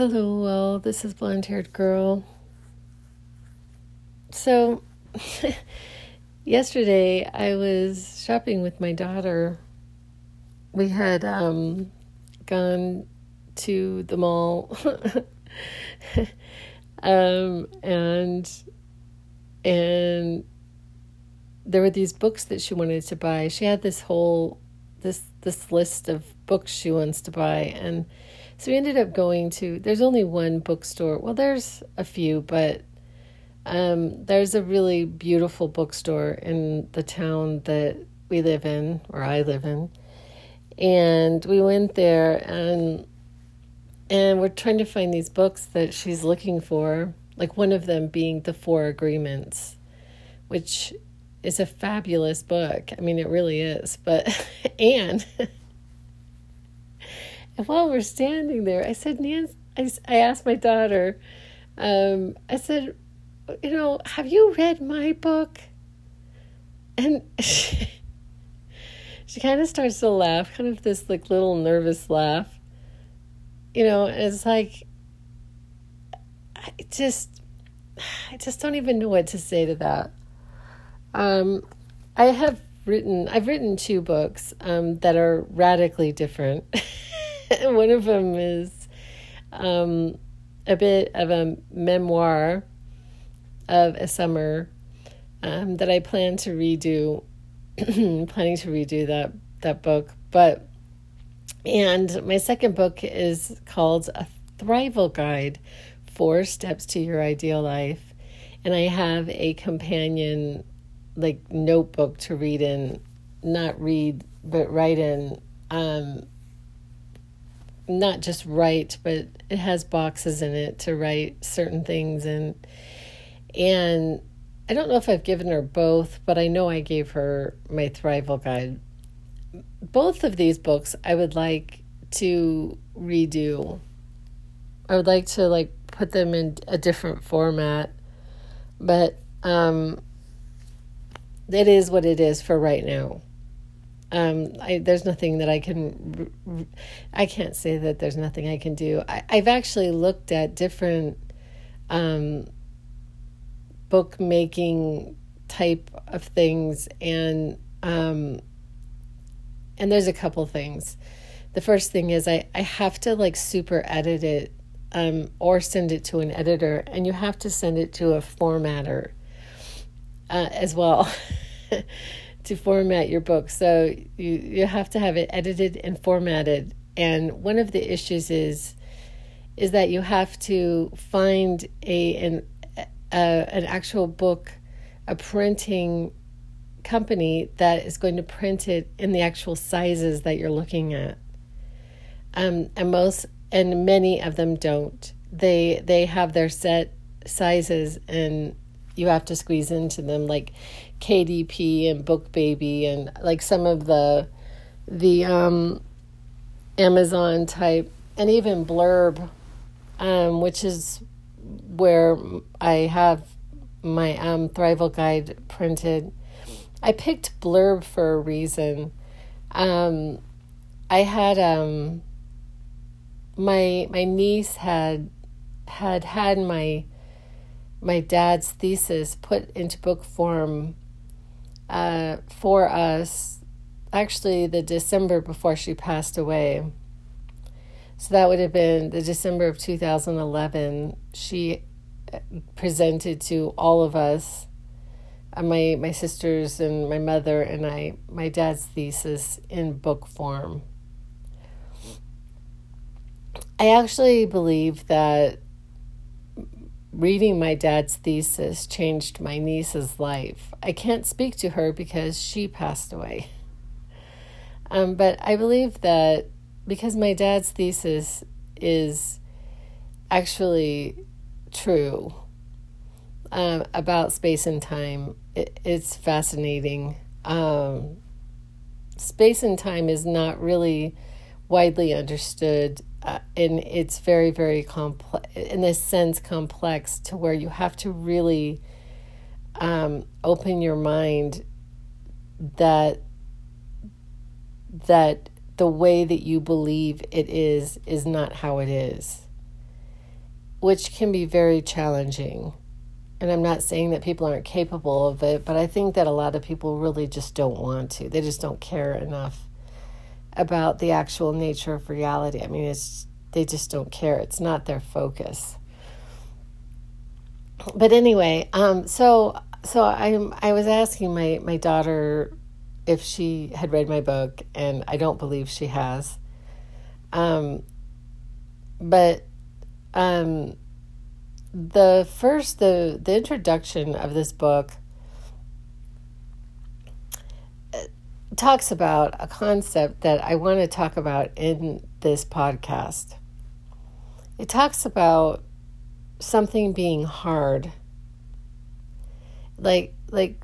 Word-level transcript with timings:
Hello, 0.00 0.40
well, 0.40 0.78
this 0.78 1.04
is 1.04 1.12
blonde 1.12 1.44
haired 1.44 1.74
girl. 1.74 2.24
So, 4.30 4.82
yesterday 6.46 7.26
I 7.26 7.54
was 7.56 8.24
shopping 8.24 8.62
with 8.62 8.80
my 8.80 8.92
daughter. 8.92 9.58
We 10.72 10.88
had 10.88 11.22
um, 11.22 11.92
gone 12.46 13.08
to 13.56 14.02
the 14.04 14.16
mall, 14.16 14.74
um, 17.02 17.66
and 17.82 18.50
and 19.66 20.44
there 21.66 21.82
were 21.82 21.90
these 21.90 22.14
books 22.14 22.46
that 22.46 22.62
she 22.62 22.72
wanted 22.72 23.02
to 23.02 23.16
buy. 23.16 23.48
She 23.48 23.66
had 23.66 23.82
this 23.82 24.00
whole 24.00 24.62
this 25.02 25.24
this 25.42 25.70
list 25.70 26.08
of 26.08 26.24
books 26.46 26.72
she 26.72 26.90
wants 26.90 27.20
to 27.20 27.30
buy, 27.30 27.74
and 27.76 28.06
so 28.60 28.70
we 28.70 28.76
ended 28.76 28.98
up 28.98 29.14
going 29.14 29.48
to, 29.48 29.78
there's 29.78 30.02
only 30.02 30.22
one 30.22 30.58
bookstore. 30.58 31.16
Well, 31.16 31.32
there's 31.32 31.82
a 31.96 32.04
few, 32.04 32.42
but 32.42 32.82
um, 33.64 34.26
there's 34.26 34.54
a 34.54 34.62
really 34.62 35.06
beautiful 35.06 35.66
bookstore 35.66 36.32
in 36.32 36.86
the 36.92 37.02
town 37.02 37.60
that 37.64 37.96
we 38.28 38.42
live 38.42 38.66
in, 38.66 39.00
or 39.08 39.22
I 39.22 39.40
live 39.40 39.64
in. 39.64 39.90
And 40.76 41.42
we 41.46 41.62
went 41.62 41.94
there 41.94 42.36
and 42.46 43.06
and 44.10 44.40
we're 44.40 44.50
trying 44.50 44.76
to 44.76 44.84
find 44.84 45.14
these 45.14 45.30
books 45.30 45.64
that 45.66 45.94
she's 45.94 46.22
looking 46.22 46.60
for, 46.60 47.14
like 47.36 47.56
one 47.56 47.72
of 47.72 47.86
them 47.86 48.08
being 48.08 48.42
The 48.42 48.52
Four 48.52 48.88
Agreements, 48.88 49.76
which 50.48 50.92
is 51.42 51.60
a 51.60 51.64
fabulous 51.64 52.42
book. 52.42 52.90
I 52.98 53.00
mean, 53.00 53.18
it 53.18 53.28
really 53.28 53.62
is. 53.62 53.96
But, 54.04 54.28
and 54.78 55.24
while 57.66 57.88
we're 57.88 58.00
standing 58.00 58.64
there, 58.64 58.86
I 58.86 58.92
said, 58.92 59.20
Nancy, 59.20 59.54
I, 59.76 59.90
I 60.06 60.16
asked 60.16 60.46
my 60.46 60.54
daughter, 60.54 61.20
um, 61.78 62.36
I 62.48 62.56
said, 62.56 62.96
you 63.62 63.70
know, 63.70 64.00
have 64.04 64.26
you 64.26 64.54
read 64.56 64.80
my 64.80 65.12
book? 65.12 65.58
And 66.98 67.22
she, 67.40 67.88
she 69.26 69.40
kind 69.40 69.60
of 69.60 69.68
starts 69.68 70.00
to 70.00 70.10
laugh, 70.10 70.54
kind 70.56 70.68
of 70.68 70.82
this 70.82 71.08
like 71.08 71.30
little 71.30 71.56
nervous 71.56 72.10
laugh. 72.10 72.48
You 73.74 73.84
know, 73.84 74.06
it's 74.06 74.44
like, 74.44 74.82
I 76.56 76.72
just, 76.90 77.40
I 78.30 78.36
just 78.36 78.60
don't 78.60 78.74
even 78.74 78.98
know 78.98 79.08
what 79.08 79.28
to 79.28 79.38
say 79.38 79.66
to 79.66 79.74
that. 79.76 80.12
Um, 81.14 81.62
I 82.16 82.26
have 82.26 82.60
written, 82.86 83.28
I've 83.28 83.46
written 83.46 83.76
two 83.76 84.00
books 84.00 84.52
um, 84.60 84.96
that 84.96 85.16
are 85.16 85.46
radically 85.50 86.12
different. 86.12 86.64
one 87.62 87.90
of 87.90 88.04
them 88.04 88.34
is 88.34 88.88
um, 89.52 90.18
a 90.66 90.76
bit 90.76 91.10
of 91.14 91.30
a 91.30 91.56
memoir 91.70 92.64
of 93.68 93.94
a 93.96 94.06
summer 94.06 94.68
um, 95.42 95.76
that 95.78 95.90
I 95.90 96.00
plan 96.00 96.36
to 96.38 96.50
redo. 96.50 97.24
planning 97.76 98.56
to 98.58 98.68
redo 98.68 99.06
that 99.06 99.32
that 99.62 99.82
book, 99.82 100.10
but 100.30 100.68
and 101.64 102.24
my 102.26 102.36
second 102.36 102.74
book 102.74 103.02
is 103.02 103.60
called 103.64 104.10
A 104.14 104.26
Thrival 104.58 105.12
Guide: 105.12 105.58
Four 106.12 106.44
Steps 106.44 106.86
to 106.86 107.00
Your 107.00 107.22
Ideal 107.22 107.62
Life, 107.62 108.14
and 108.64 108.74
I 108.74 108.82
have 108.82 109.28
a 109.28 109.54
companion 109.54 110.62
like 111.16 111.50
notebook 111.50 112.18
to 112.18 112.36
read 112.36 112.62
in, 112.62 113.00
not 113.42 113.80
read 113.80 114.24
but 114.44 114.70
write 114.70 114.98
in. 114.98 115.40
Um, 115.70 116.26
not 117.90 118.20
just 118.20 118.46
write, 118.46 118.98
but 119.02 119.26
it 119.50 119.58
has 119.58 119.84
boxes 119.84 120.42
in 120.42 120.54
it 120.54 120.78
to 120.80 120.94
write 120.94 121.44
certain 121.44 121.84
things 121.84 122.24
and 122.24 122.54
and 123.54 124.20
I 124.68 124.74
don't 124.74 124.88
know 124.88 124.96
if 124.96 125.08
I've 125.08 125.24
given 125.24 125.48
her 125.48 125.62
both, 125.62 126.20
but 126.24 126.38
I 126.38 126.46
know 126.46 126.68
I 126.68 126.80
gave 126.80 127.10
her 127.10 127.56
my 127.68 127.88
Thrival 127.88 128.42
Guide. 128.42 128.78
Both 129.82 130.22
of 130.22 130.36
these 130.36 130.58
books 130.58 130.94
I 131.04 131.16
would 131.16 131.34
like 131.34 131.82
to 132.12 132.78
redo. 132.96 133.80
I 134.88 134.96
would 134.96 135.08
like 135.08 135.26
to 135.26 135.48
like 135.48 135.72
put 135.88 136.12
them 136.12 136.34
in 136.34 136.58
a 136.68 136.78
different 136.78 137.24
format, 137.24 137.90
but 138.78 139.18
um, 139.42 140.00
it 141.48 141.66
is 141.66 141.90
what 141.90 142.04
it 142.04 142.20
is 142.20 142.40
for 142.40 142.56
right 142.56 142.84
now. 142.84 143.22
Um, 144.12 144.54
I, 144.60 144.78
there's 144.78 145.04
nothing 145.04 145.38
that 145.38 145.48
I 145.48 145.60
can, 145.60 146.68
I 147.12 147.26
can't 147.26 147.54
say 147.54 147.78
that 147.78 148.00
there's 148.00 148.16
nothing 148.16 148.48
I 148.48 148.58
can 148.58 148.74
do. 148.74 149.02
I, 149.08 149.22
have 149.28 149.46
actually 149.46 149.92
looked 149.92 150.32
at 150.32 150.56
different 150.56 151.16
um, 151.88 152.46
bookmaking 153.88 155.16
type 155.48 155.90
of 156.08 156.24
things, 156.24 156.88
and 157.00 157.58
um, 157.82 158.40
and 159.78 159.90
there's 159.92 160.08
a 160.08 160.12
couple 160.12 160.46
things. 160.46 160.96
The 161.52 161.60
first 161.60 161.90
thing 161.92 162.10
is 162.10 162.28
I, 162.28 162.48
I 162.54 162.62
have 162.62 162.98
to 163.00 163.14
like 163.14 163.36
super 163.36 163.82
edit 163.84 164.22
it 164.22 164.52
um, 164.92 165.28
or 165.38 165.60
send 165.60 165.92
it 165.92 166.04
to 166.06 166.20
an 166.20 166.30
editor, 166.30 166.82
and 166.86 167.06
you 167.06 167.12
have 167.12 167.38
to 167.40 167.50
send 167.50 167.78
it 167.78 167.92
to 167.94 168.14
a 168.14 168.20
formatter 168.20 169.12
uh, 170.30 170.48
as 170.52 170.74
well. 170.74 171.12
to 172.44 172.56
format 172.56 173.08
your 173.08 173.20
book. 173.20 173.50
So 173.50 173.94
you 174.16 174.32
you 174.32 174.66
have 174.66 174.90
to 174.90 174.98
have 174.98 175.16
it 175.16 175.30
edited 175.32 175.80
and 175.82 175.98
formatted. 176.02 176.74
And 176.96 177.42
one 177.42 177.58
of 177.58 177.72
the 177.72 177.92
issues 177.92 178.30
is 178.30 178.74
is 179.56 179.72
that 179.72 179.90
you 179.90 180.00
have 180.00 180.38
to 180.40 180.90
find 180.96 181.66
a 181.82 182.16
an 182.16 182.46
a, 183.12 183.16
an 183.52 183.64
actual 183.64 184.06
book, 184.06 184.52
a 185.06 185.16
printing 185.16 186.12
company 186.84 187.50
that 187.56 187.84
is 187.84 187.98
going 187.98 188.16
to 188.16 188.22
print 188.22 188.68
it 188.68 188.90
in 188.98 189.12
the 189.12 189.20
actual 189.20 189.56
sizes 189.56 190.22
that 190.22 190.38
you're 190.38 190.50
looking 190.50 190.94
at. 190.94 191.18
Um, 192.34 192.70
and 192.76 192.90
most 192.90 193.26
and 193.52 193.84
many 193.84 194.22
of 194.22 194.36
them 194.36 194.54
don't. 194.54 195.12
They 195.32 195.82
they 195.84 196.06
have 196.06 196.32
their 196.32 196.48
set 196.48 196.94
sizes 197.26 197.98
and 198.08 198.56
you 198.96 199.08
have 199.08 199.24
to 199.26 199.36
squeeze 199.36 199.70
into 199.70 200.02
them 200.02 200.26
like 200.26 200.52
KDP 201.00 201.90
and 201.90 202.04
BookBaby 202.04 202.86
and 202.86 203.10
like 203.22 203.42
some 203.42 203.66
of 203.66 203.86
the 203.86 204.28
the 204.86 205.24
um, 205.24 205.82
Amazon 206.78 207.46
type 207.46 207.90
and 208.16 208.28
even 208.28 208.66
Blurb, 208.66 209.30
um, 209.98 210.40
which 210.40 210.64
is 210.64 211.02
where 211.68 212.16
I 212.60 212.72
have 212.72 213.26
my 213.82 214.16
um, 214.18 214.48
Thrival 214.48 214.94
Guide 214.94 215.38
printed. 215.48 216.12
I 216.82 216.92
picked 216.92 217.38
Blurb 217.40 217.84
for 217.84 218.14
a 218.14 218.18
reason. 218.18 218.92
Um, 219.52 220.18
I 220.88 220.98
had 221.02 221.38
um, 221.38 222.02
my 223.36 223.86
my 223.90 224.04
niece 224.04 224.56
had 224.56 225.10
had 225.68 226.04
had 226.04 226.38
my 226.38 226.84
my 227.80 228.00
dad's 228.00 228.50
thesis 228.52 229.14
put 229.14 229.50
into 229.56 229.78
book 229.78 230.04
form 230.04 230.74
uh, 231.70 232.16
for 232.28 232.68
us 232.68 233.38
actually 233.92 234.46
the 234.46 234.62
December 234.62 235.20
before 235.20 235.56
she 235.56 235.72
passed 235.74 236.18
away. 236.18 236.70
So 237.96 238.14
that 238.14 238.28
would 238.28 238.38
have 238.38 238.52
been 238.52 238.90
the 238.90 239.02
December 239.02 239.46
of 239.46 239.58
2011. 239.58 240.96
She 241.14 241.64
uh, 242.12 242.18
presented 242.56 243.20
to 243.22 243.52
all 243.56 243.82
of 243.82 243.94
us, 243.94 244.46
uh, 245.34 245.42
my 245.42 245.76
my 245.78 245.92
sisters 245.92 246.60
and 246.60 246.88
my 246.88 246.98
mother 246.98 247.42
and 247.42 247.64
I, 247.64 247.98
my 248.10 248.28
dad's 248.28 248.64
thesis 248.66 249.38
in 249.48 249.78
book 249.78 250.06
form. 250.06 250.62
I 253.58 253.68
actually 253.68 254.24
believe 254.24 254.86
that 254.86 255.38
reading 256.92 257.38
my 257.38 257.54
dad's 257.54 257.96
thesis 257.96 258.66
changed 258.66 259.20
my 259.20 259.38
niece's 259.38 259.98
life. 260.00 260.52
I 260.62 260.72
can't 260.72 261.06
speak 261.06 261.36
to 261.36 261.50
her 261.50 261.72
because 261.72 262.20
she 262.20 262.48
passed 262.48 262.92
away. 262.92 263.30
Um, 264.70 264.94
but 264.94 265.18
I 265.22 265.36
believe 265.36 265.80
that 265.80 266.26
because 266.66 266.96
my 266.96 267.12
dad's 267.12 267.50
thesis 267.50 268.22
is 268.60 269.18
actually 270.10 271.06
true 271.52 272.14
um, 273.32 273.64
about 273.74 274.12
space 274.12 274.46
and 274.46 274.60
time, 274.60 275.16
it, 275.34 275.60
it's 275.64 275.96
fascinating. 275.96 276.96
Um, 277.24 277.98
space 278.96 279.42
and 279.42 279.58
time 279.58 279.88
is 279.88 280.04
not 280.04 280.40
really 280.40 280.96
widely 281.48 281.92
understood 281.92 282.80
uh, 283.02 283.18
and 283.36 283.60
it's 283.60 283.98
very 283.98 284.30
very 284.30 284.62
complex 284.62 285.26
in 285.34 285.60
this 285.60 285.82
sense 285.82 286.20
complex 286.20 286.98
to 286.98 287.16
where 287.16 287.32
you 287.32 287.48
have 287.48 287.76
to 287.76 287.90
really 287.90 288.60
um, 289.56 290.04
open 290.24 290.62
your 290.62 290.76
mind 290.76 291.44
that 292.56 293.02
that 294.86 295.28
the 295.56 295.66
way 295.66 296.04
that 296.04 296.22
you 296.22 296.40
believe 296.40 297.02
it 297.10 297.28
is 297.28 297.78
is 297.86 298.06
not 298.06 298.32
how 298.32 298.58
it 298.58 298.68
is 298.68 299.26
which 300.60 300.94
can 300.94 301.10
be 301.10 301.24
very 301.24 301.62
challenging. 301.62 302.52
And 303.20 303.30
I'm 303.30 303.42
not 303.42 303.62
saying 303.62 303.90
that 303.90 304.02
people 304.02 304.26
aren't 304.26 304.44
capable 304.44 305.08
of 305.08 305.22
it, 305.22 305.44
but 305.44 305.56
I 305.56 305.66
think 305.66 305.94
that 305.94 306.06
a 306.06 306.10
lot 306.10 306.34
of 306.34 306.42
people 306.42 306.78
really 306.78 307.06
just 307.06 307.34
don't 307.34 307.58
want 307.58 307.90
to. 307.92 308.08
They 308.08 308.20
just 308.20 308.40
don't 308.40 308.60
care 308.60 308.94
enough 308.94 309.46
about 310.40 310.78
the 310.78 310.92
actual 310.92 311.32
nature 311.32 311.74
of 311.74 311.88
reality. 311.90 312.42
I 312.42 312.46
mean, 312.46 312.64
it's 312.64 313.06
they 313.32 313.44
just 313.44 313.70
don't 313.70 313.92
care. 313.92 314.18
It's 314.18 314.40
not 314.40 314.64
their 314.64 314.80
focus. 314.80 315.56
But 317.74 317.92
anyway, 317.92 318.48
um, 318.52 318.86
so 318.86 319.38
so 319.64 319.84
I 319.84 320.18
I 320.40 320.52
was 320.54 320.66
asking 320.66 321.14
my 321.14 321.40
my 321.42 321.58
daughter 321.58 322.32
if 322.86 323.02
she 323.02 323.52
had 323.54 323.70
read 323.70 323.88
my 323.88 324.00
book, 324.00 324.42
and 324.54 324.82
I 324.88 324.96
don't 324.96 325.18
believe 325.18 325.48
she 325.48 325.66
has. 325.66 326.18
Um, 327.12 327.62
but 328.80 329.26
um, 329.92 330.56
the 331.52 332.08
first 332.16 332.58
the 332.58 332.98
the 333.00 333.14
introduction 333.14 333.94
of 333.94 334.14
this 334.14 334.32
book 334.32 334.72
talks 338.36 338.70
about 338.70 339.14
a 339.18 339.26
concept 339.26 340.02
that 340.02 340.22
I 340.22 340.36
want 340.36 340.60
to 340.60 340.68
talk 340.68 340.96
about 340.96 341.30
in 341.36 341.86
this 342.00 342.24
podcast. 342.24 343.14
It 344.38 344.48
talks 344.48 344.86
about 344.86 345.42
something 346.20 346.72
being 346.72 347.04
hard. 347.04 347.72
Like 349.58 349.94
like 350.10 350.42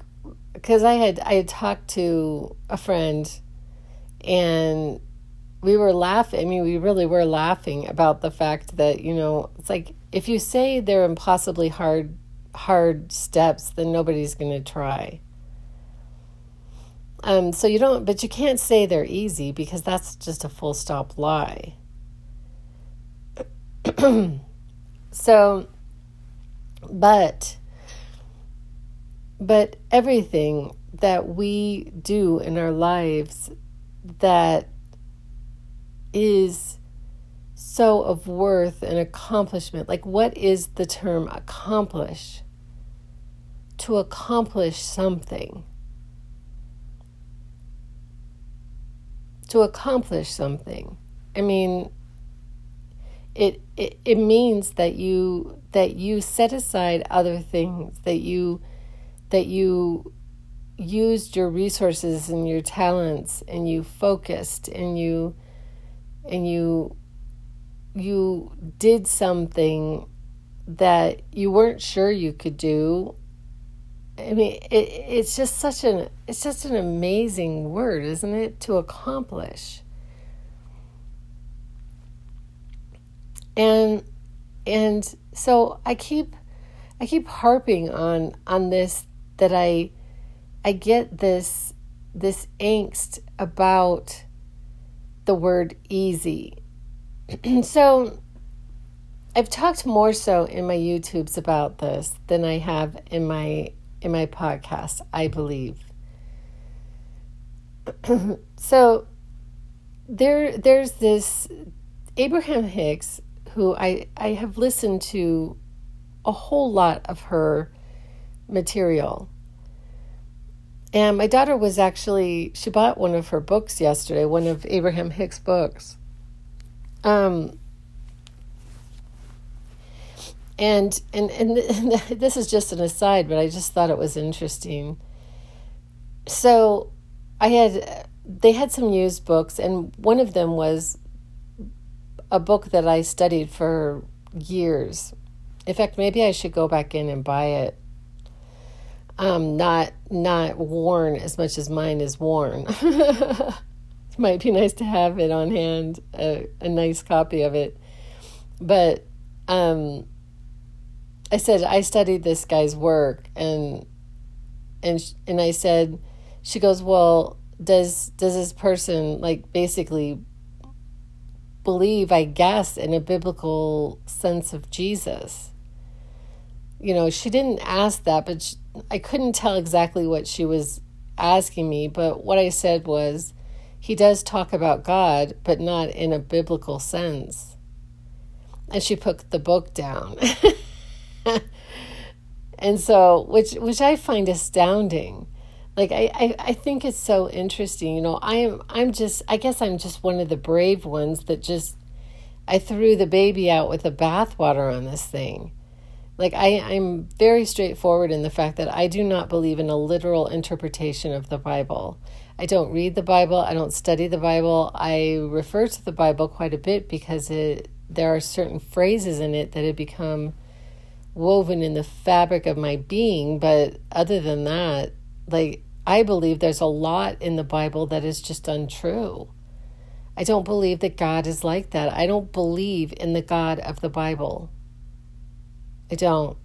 because 0.53 0.83
I 0.83 0.95
had 0.95 1.21
I 1.21 1.35
had 1.35 1.49
talked 1.49 1.89
to 1.91 2.57
a 2.69 2.77
friend 2.77 3.31
and 4.23 5.01
we 5.63 5.77
were 5.77 5.93
laughing. 5.93 6.41
I 6.41 6.45
mean, 6.45 6.63
we 6.63 6.79
really 6.79 7.07
were 7.07 7.25
laughing 7.25 7.89
about 7.89 8.21
the 8.21 8.31
fact 8.31 8.77
that, 8.77 9.01
you 9.01 9.15
know, 9.15 9.51
it's 9.59 9.71
like 9.71 9.95
if 10.13 10.29
you 10.29 10.39
say 10.39 10.81
they're 10.81 11.05
impossibly 11.05 11.69
hard 11.69 12.17
hard 12.55 13.13
steps, 13.13 13.71
then 13.71 13.93
nobody's 13.93 14.35
going 14.35 14.53
to 14.53 14.73
try. 14.73 15.21
Um, 17.27 17.53
so 17.53 17.67
you 17.67 17.81
don't, 17.81 18.05
but 18.05 18.23
you 18.23 18.29
can't 18.29 18.61
say 18.61 18.87
they're 18.87 19.05
easy 19.05 19.51
because 19.51 19.83
that's 19.83 20.15
just 20.15 20.45
a 20.45 20.49
full 20.49 20.75
stop 20.75 21.19
lie. 21.19 21.75
so, 25.11 25.67
but, 26.89 27.57
but 29.41 29.75
everything 29.91 30.77
that 30.93 31.27
we 31.27 31.91
do 32.01 32.39
in 32.39 32.57
our 32.57 32.71
lives 32.71 33.51
that 34.21 34.69
is 36.13 36.79
so 37.57 38.03
of 38.03 38.29
worth 38.29 38.85
and 38.85 38.99
accomplishment. 39.01 39.89
Like, 39.89 40.07
what 40.07 40.37
is 40.39 40.69
the 40.69 40.87
term 40.87 41.27
accomplish? 41.33 42.43
To 43.79 43.97
accomplish 43.97 44.77
something. 44.77 45.65
To 49.57 49.63
accomplish 49.63 50.29
something. 50.29 50.99
I 51.35 51.41
mean, 51.41 51.91
it, 53.35 53.63
it 53.79 53.99
it 54.05 54.17
means 54.17 54.73
that 54.73 54.97
you 54.97 55.63
that 55.73 55.97
you 55.97 56.21
set 56.21 56.53
aside 56.53 57.07
other 57.09 57.39
things 57.39 57.99
that 58.01 58.19
you 58.19 58.61
that 59.31 59.47
you 59.47 60.13
used 60.77 61.37
your 61.37 61.49
resources 61.49 62.29
and 62.29 62.47
your 62.47 62.61
talents 62.61 63.43
and 63.49 63.67
you 63.67 63.83
focused 63.83 64.69
and 64.69 64.99
you 64.99 65.35
and 66.29 66.47
you 66.47 66.95
you 67.95 68.53
did 68.77 69.07
something 69.07 70.07
that 70.69 71.23
you 71.33 71.51
weren't 71.51 71.81
sure 71.81 72.11
you 72.11 72.35
could 72.35 72.59
do 72.59 73.15
i 74.19 74.33
mean 74.33 74.59
it, 74.71 74.89
it's 75.09 75.37
just 75.37 75.59
such 75.59 75.85
an 75.85 76.09
it's 76.27 76.43
just 76.43 76.65
an 76.65 76.77
amazing 76.77 77.71
word 77.71 78.05
isn't 78.05 78.35
it 78.35 78.59
to 78.61 78.77
accomplish 78.77 79.83
and 83.57 84.03
and 84.67 85.15
so 85.33 85.81
i 85.85 85.95
keep 85.95 86.35
i 87.01 87.07
keep 87.07 87.27
harping 87.27 87.91
on 87.91 88.35
on 88.47 88.71
this 88.71 89.07
that 89.37 89.53
i 89.53 89.91
i 90.65 90.73
get 90.73 91.19
this 91.19 91.75
this 92.17 92.49
angst 92.59 93.19
about 93.39 94.25
the 95.27 95.35
word 95.35 95.77
easy. 95.89 96.55
so 97.63 98.19
I've 99.35 99.51
talked 99.51 99.85
more 99.85 100.15
so 100.15 100.45
in 100.45 100.67
my 100.67 100.77
YouTubes 100.77 101.37
about 101.37 101.79
this 101.79 102.15
than 102.27 102.45
I 102.45 102.59
have 102.59 102.99
in 103.11 103.27
my 103.27 103.73
in 104.01 104.13
my 104.13 104.27
podcast, 104.27 105.01
I 105.13 105.29
believe. 105.29 105.79
so 108.57 109.07
there 110.09 110.57
there's 110.57 110.93
this 110.93 111.49
Abraham 112.17 112.65
Hicks 112.65 113.21
who 113.55 113.77
I 113.77 114.09
I 114.17 114.29
have 114.35 114.59
listened 114.59 115.03
to 115.03 115.57
a 116.25 116.33
whole 116.33 116.73
lot 116.73 117.07
of 117.09 117.21
her 117.23 117.73
material 118.49 119.29
and 120.97 121.19
my 121.19 121.27
daughter 121.27 121.55
was 121.57 121.79
actually, 121.79 122.53
she 122.55 122.71
bought 122.71 122.97
one 122.97 123.15
of 123.15 123.29
her 123.29 123.41
books 123.41 123.83
yesterday, 123.83 124.25
one 124.25 124.47
of 124.47 124.65
Abraham 124.67 125.11
Hicks' 125.11 125.39
books. 125.39 125.99
Um, 127.05 127.59
and, 130.59 131.01
and, 131.13 131.31
and, 131.31 131.57
this 132.21 132.37
is 132.37 132.51
just 132.51 132.73
an 132.73 132.81
aside, 132.81 133.29
but 133.29 133.39
I 133.39 133.49
just 133.49 133.73
thought 133.73 133.91
it 133.91 133.99
was 133.99 134.17
interesting. 134.17 135.01
So 136.27 136.93
I 137.41 137.49
had, 137.49 138.09
they 138.25 138.53
had 138.53 138.73
some 138.73 138.91
used 138.91 139.25
books, 139.25 139.59
and 139.59 139.95
one 139.97 140.21
of 140.21 140.35
them 140.35 140.53
was 140.53 140.99
a 142.31 142.41
book 142.41 142.71
that 142.71 142.87
I 142.89 143.03
studied 143.03 143.51
for 143.51 144.05
years. 144.33 145.15
In 145.67 145.75
fact, 145.75 145.99
maybe 145.99 146.25
I 146.25 146.33
should 146.33 146.53
go 146.53 146.69
back 146.69 146.95
in 146.95 147.09
and 147.09 147.23
buy 147.23 147.45
it 147.47 147.79
um, 149.19 149.57
not 149.57 149.93
not 150.11 150.59
worn 150.59 151.17
as 151.17 151.39
much 151.39 151.59
as 151.59 151.71
mine 151.71 152.01
is 152.01 152.21
worn. 152.21 152.67
it 152.83 153.55
might 154.19 154.43
be 154.43 154.51
nice 154.51 154.75
to 154.75 154.85
have 154.85 155.19
it 155.19 155.31
on 155.31 155.51
hand, 155.51 156.01
a, 156.15 156.49
a 156.61 156.69
nice 156.69 157.03
copy 157.03 157.43
of 157.43 157.55
it. 157.55 157.77
But 158.61 159.07
um, 159.49 160.07
I 161.31 161.39
said 161.39 161.63
I 161.63 161.81
studied 161.81 162.23
this 162.23 162.45
guy's 162.45 162.77
work, 162.77 163.29
and 163.35 163.87
and 164.83 165.01
and 165.27 165.41
I 165.41 165.51
said, 165.51 165.99
she 166.43 166.61
goes, 166.61 166.83
well, 166.83 167.39
does 167.63 168.11
does 168.11 168.35
this 168.35 168.53
person 168.53 169.21
like 169.21 169.53
basically 169.53 170.21
believe, 171.65 172.13
I 172.13 172.25
guess, 172.25 172.77
in 172.77 172.95
a 172.95 173.01
biblical 173.01 174.01
sense 174.07 174.53
of 174.53 174.71
Jesus? 174.71 175.51
You 176.79 176.95
know, 176.95 177.11
she 177.11 177.31
didn't 177.31 177.61
ask 177.61 178.05
that, 178.05 178.27
but. 178.27 178.43
She, 178.43 178.57
I 178.91 178.99
couldn't 178.99 179.35
tell 179.35 179.57
exactly 179.57 180.07
what 180.07 180.27
she 180.27 180.45
was 180.45 180.81
asking 181.19 181.69
me, 181.69 181.89
but 181.89 182.25
what 182.25 182.39
I 182.39 182.51
said 182.51 182.87
was, 182.87 183.33
he 183.79 183.95
does 183.95 184.23
talk 184.23 184.53
about 184.53 184.85
God, 184.85 185.35
but 185.45 185.61
not 185.61 185.91
in 185.91 186.13
a 186.13 186.19
biblical 186.19 186.79
sense. 186.79 187.57
And 188.71 188.83
she 188.83 188.97
put 188.97 189.31
the 189.31 189.39
book 189.39 189.73
down. 189.75 190.19
and 192.59 192.81
so, 192.81 193.27
which 193.29 193.53
which 193.55 193.81
I 193.81 193.97
find 193.97 194.29
astounding. 194.29 195.27
Like 195.77 195.93
I, 195.93 196.11
I, 196.15 196.35
I 196.39 196.53
think 196.55 196.85
it's 196.85 196.99
so 196.99 197.29
interesting. 197.29 197.95
You 197.95 198.03
know, 198.03 198.19
I 198.23 198.37
am 198.37 198.63
I'm 198.69 198.93
just 198.93 199.23
I 199.29 199.37
guess 199.37 199.61
I'm 199.61 199.79
just 199.79 200.03
one 200.03 200.21
of 200.21 200.29
the 200.29 200.37
brave 200.37 200.85
ones 200.85 201.25
that 201.25 201.43
just 201.43 201.77
I 202.49 202.59
threw 202.59 202.97
the 202.97 203.07
baby 203.07 203.51
out 203.51 203.69
with 203.69 203.83
the 203.83 203.91
bathwater 203.91 204.75
on 204.75 204.85
this 204.85 205.05
thing. 205.05 205.53
Like, 206.19 206.33
I, 206.33 206.61
I'm 206.61 207.09
very 207.19 207.45
straightforward 207.45 208.11
in 208.11 208.23
the 208.23 208.31
fact 208.31 208.57
that 208.57 208.73
I 208.73 208.87
do 208.87 209.05
not 209.05 209.29
believe 209.29 209.59
in 209.59 209.69
a 209.69 209.77
literal 209.77 210.29
interpretation 210.29 211.13
of 211.13 211.29
the 211.29 211.39
Bible. 211.39 212.01
I 212.39 212.47
don't 212.47 212.73
read 212.73 212.95
the 212.95 213.03
Bible, 213.03 213.39
I 213.39 213.53
don't 213.53 213.73
study 213.73 214.09
the 214.09 214.19
Bible. 214.19 214.71
I 214.75 215.19
refer 215.21 215.67
to 215.67 215.85
the 215.85 215.93
Bible 215.93 216.29
quite 216.29 216.55
a 216.55 216.59
bit 216.59 216.89
because 216.89 217.31
it, 217.31 217.69
there 217.91 218.15
are 218.15 218.21
certain 218.21 218.61
phrases 218.61 219.21
in 219.21 219.35
it 219.35 219.53
that 219.53 219.65
have 219.65 219.77
become 219.77 220.33
woven 221.17 221.63
in 221.63 221.75
the 221.75 221.83
fabric 221.83 222.47
of 222.47 222.57
my 222.57 222.77
being. 222.77 223.39
But 223.39 223.79
other 223.91 224.21
than 224.21 224.45
that, 224.45 224.93
like, 225.27 225.65
I 225.87 226.03
believe 226.03 226.39
there's 226.39 226.61
a 226.61 226.67
lot 226.67 227.21
in 227.21 227.37
the 227.37 227.45
Bible 227.45 227.87
that 227.87 228.05
is 228.05 228.21
just 228.21 228.47
untrue. 228.49 229.33
I 230.17 230.25
don't 230.25 230.45
believe 230.45 230.81
that 230.81 230.97
God 230.97 231.27
is 231.27 231.45
like 231.45 231.71
that. 231.71 231.93
I 231.93 232.07
don't 232.07 232.33
believe 232.33 232.93
in 232.97 233.13
the 233.13 233.23
God 233.23 233.59
of 233.61 233.81
the 233.81 233.91
Bible. 233.91 234.51
I 235.91 235.95
don't. 235.95 236.37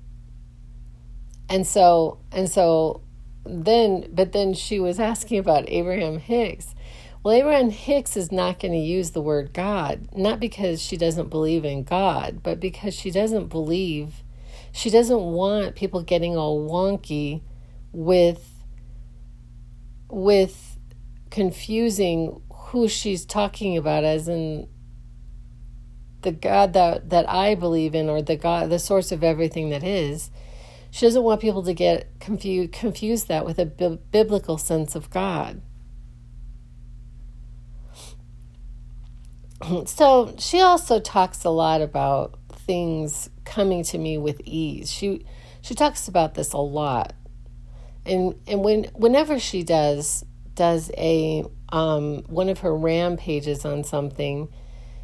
And 1.49 1.65
so, 1.65 2.19
and 2.31 2.49
so 2.49 3.01
then, 3.45 4.07
but 4.13 4.31
then 4.31 4.53
she 4.53 4.79
was 4.79 4.99
asking 4.99 5.39
about 5.39 5.69
Abraham 5.69 6.19
Hicks. 6.19 6.75
Well, 7.23 7.35
Abraham 7.35 7.69
Hicks 7.69 8.17
is 8.17 8.31
not 8.31 8.59
going 8.59 8.73
to 8.73 8.79
use 8.79 9.11
the 9.11 9.21
word 9.21 9.53
God, 9.53 10.09
not 10.15 10.39
because 10.39 10.81
she 10.81 10.97
doesn't 10.97 11.29
believe 11.29 11.63
in 11.63 11.83
God, 11.83 12.41
but 12.41 12.59
because 12.59 12.93
she 12.93 13.11
doesn't 13.11 13.47
believe, 13.47 14.23
she 14.71 14.89
doesn't 14.89 15.19
want 15.19 15.75
people 15.75 16.01
getting 16.01 16.37
all 16.37 16.67
wonky 16.69 17.41
with 17.91 18.47
with 20.09 20.77
confusing 21.29 22.41
who 22.53 22.87
she's 22.87 23.25
talking 23.25 23.77
about 23.77 24.03
as 24.03 24.27
in 24.27 24.67
the 26.21 26.31
God 26.31 26.73
that 26.73 27.09
that 27.09 27.27
I 27.29 27.55
believe 27.55 27.95
in 27.95 28.09
or 28.09 28.21
the 28.21 28.35
God 28.35 28.69
the 28.69 28.79
source 28.79 29.11
of 29.11 29.23
everything 29.23 29.69
that 29.69 29.83
is. 29.83 30.31
She 30.89 31.05
doesn't 31.05 31.23
want 31.23 31.41
people 31.41 31.63
to 31.63 31.73
get 31.73 32.19
confused 32.19 32.73
confuse 32.73 33.25
that 33.25 33.45
with 33.45 33.59
a 33.59 33.65
bi- 33.65 33.97
biblical 34.11 34.57
sense 34.57 34.95
of 34.95 35.09
God. 35.09 35.61
so 39.85 40.35
she 40.37 40.59
also 40.59 40.99
talks 40.99 41.43
a 41.45 41.49
lot 41.49 41.81
about 41.81 42.37
things 42.51 43.29
coming 43.51 43.83
to 43.83 43.97
me 43.97 44.17
with 44.17 44.41
ease. 44.45 44.91
She 44.91 45.25
she 45.61 45.75
talks 45.75 46.07
about 46.07 46.33
this 46.33 46.53
a 46.53 46.57
lot. 46.57 47.13
And 48.05 48.35
and 48.47 48.63
when 48.63 48.85
whenever 48.95 49.37
she 49.39 49.63
does 49.63 50.25
does 50.55 50.89
a 50.97 51.43
um, 51.69 52.23
one 52.23 52.49
of 52.49 52.59
her 52.59 52.75
rampages 52.75 53.65
on 53.65 53.83
something, 53.83 54.49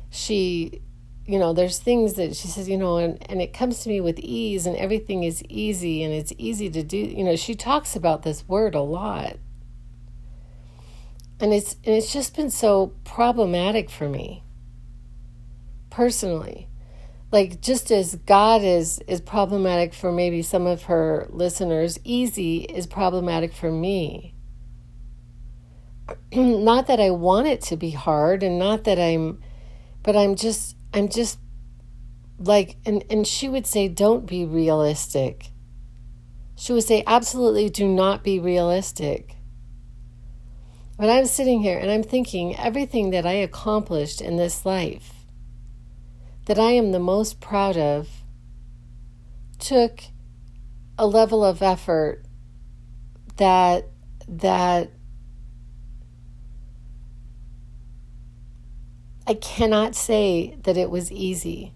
she 0.09 0.81
you 1.27 1.37
know, 1.39 1.51
there's 1.51 1.77
things 1.77 2.13
that 2.13 2.37
she 2.37 2.47
says, 2.47 2.69
you 2.69 2.77
know, 2.77 2.97
and, 2.97 3.21
and 3.29 3.41
it 3.41 3.53
comes 3.53 3.83
to 3.83 3.89
me 3.89 3.99
with 3.99 4.17
ease 4.19 4.65
and 4.65 4.77
everything 4.77 5.25
is 5.25 5.43
easy 5.49 6.01
and 6.01 6.13
it's 6.13 6.31
easy 6.37 6.69
to 6.69 6.81
do. 6.83 6.97
You 6.97 7.25
know, 7.25 7.35
she 7.35 7.53
talks 7.53 7.97
about 7.97 8.23
this 8.23 8.47
word 8.47 8.75
a 8.75 8.81
lot. 8.81 9.35
And 11.39 11.53
it's 11.53 11.73
and 11.83 11.93
it's 11.93 12.13
just 12.13 12.35
been 12.35 12.49
so 12.49 12.93
problematic 13.03 13.89
for 13.89 14.07
me 14.09 14.43
personally. 15.89 16.67
Like 17.31 17.59
just 17.59 17.91
as 17.91 18.15
God 18.15 18.63
is 18.63 18.99
is 19.07 19.19
problematic 19.19 19.93
for 19.93 20.11
maybe 20.11 20.41
some 20.41 20.65
of 20.65 20.83
her 20.83 21.27
listeners, 21.29 21.99
easy 22.03 22.59
is 22.59 22.87
problematic 22.87 23.53
for 23.53 23.69
me. 23.69 24.33
not 26.33 26.87
that 26.87 27.01
I 27.01 27.09
want 27.11 27.47
it 27.47 27.61
to 27.63 27.75
be 27.75 27.91
hard 27.91 28.43
and 28.43 28.57
not 28.57 28.85
that 28.85 28.97
I'm 28.97 29.41
but 30.03 30.15
I'm 30.15 30.35
just 30.35 30.77
I'm 30.93 31.09
just 31.09 31.37
like 32.39 32.77
and 32.85 33.03
and 33.09 33.27
she 33.27 33.49
would 33.49 33.67
say 33.67 33.89
don't 33.89 34.25
be 34.25 34.45
realistic. 34.45 35.51
She 36.55 36.71
would 36.71 36.85
say 36.85 37.03
absolutely 37.05 37.69
do 37.69 37.89
not 37.89 38.23
be 38.23 38.39
realistic. 38.39 39.35
But 40.97 41.09
I'm 41.09 41.25
sitting 41.25 41.61
here 41.61 41.77
and 41.77 41.91
I'm 41.91 42.03
thinking 42.03 42.55
everything 42.55 43.09
that 43.09 43.25
I 43.25 43.33
accomplished 43.33 44.21
in 44.21 44.37
this 44.37 44.65
life 44.65 45.16
that 46.47 46.57
I 46.57 46.71
am 46.71 46.93
the 46.93 46.99
most 46.99 47.41
proud 47.41 47.75
of 47.75 48.07
took 49.59 50.01
a 50.97 51.05
level 51.05 51.43
of 51.43 51.61
effort 51.61 52.23
that 53.35 53.89
that 54.29 54.91
I 59.27 59.33
cannot 59.33 59.93
say 59.93 60.57
that 60.63 60.77
it 60.77 60.89
was 60.89 61.11
easy. 61.11 61.73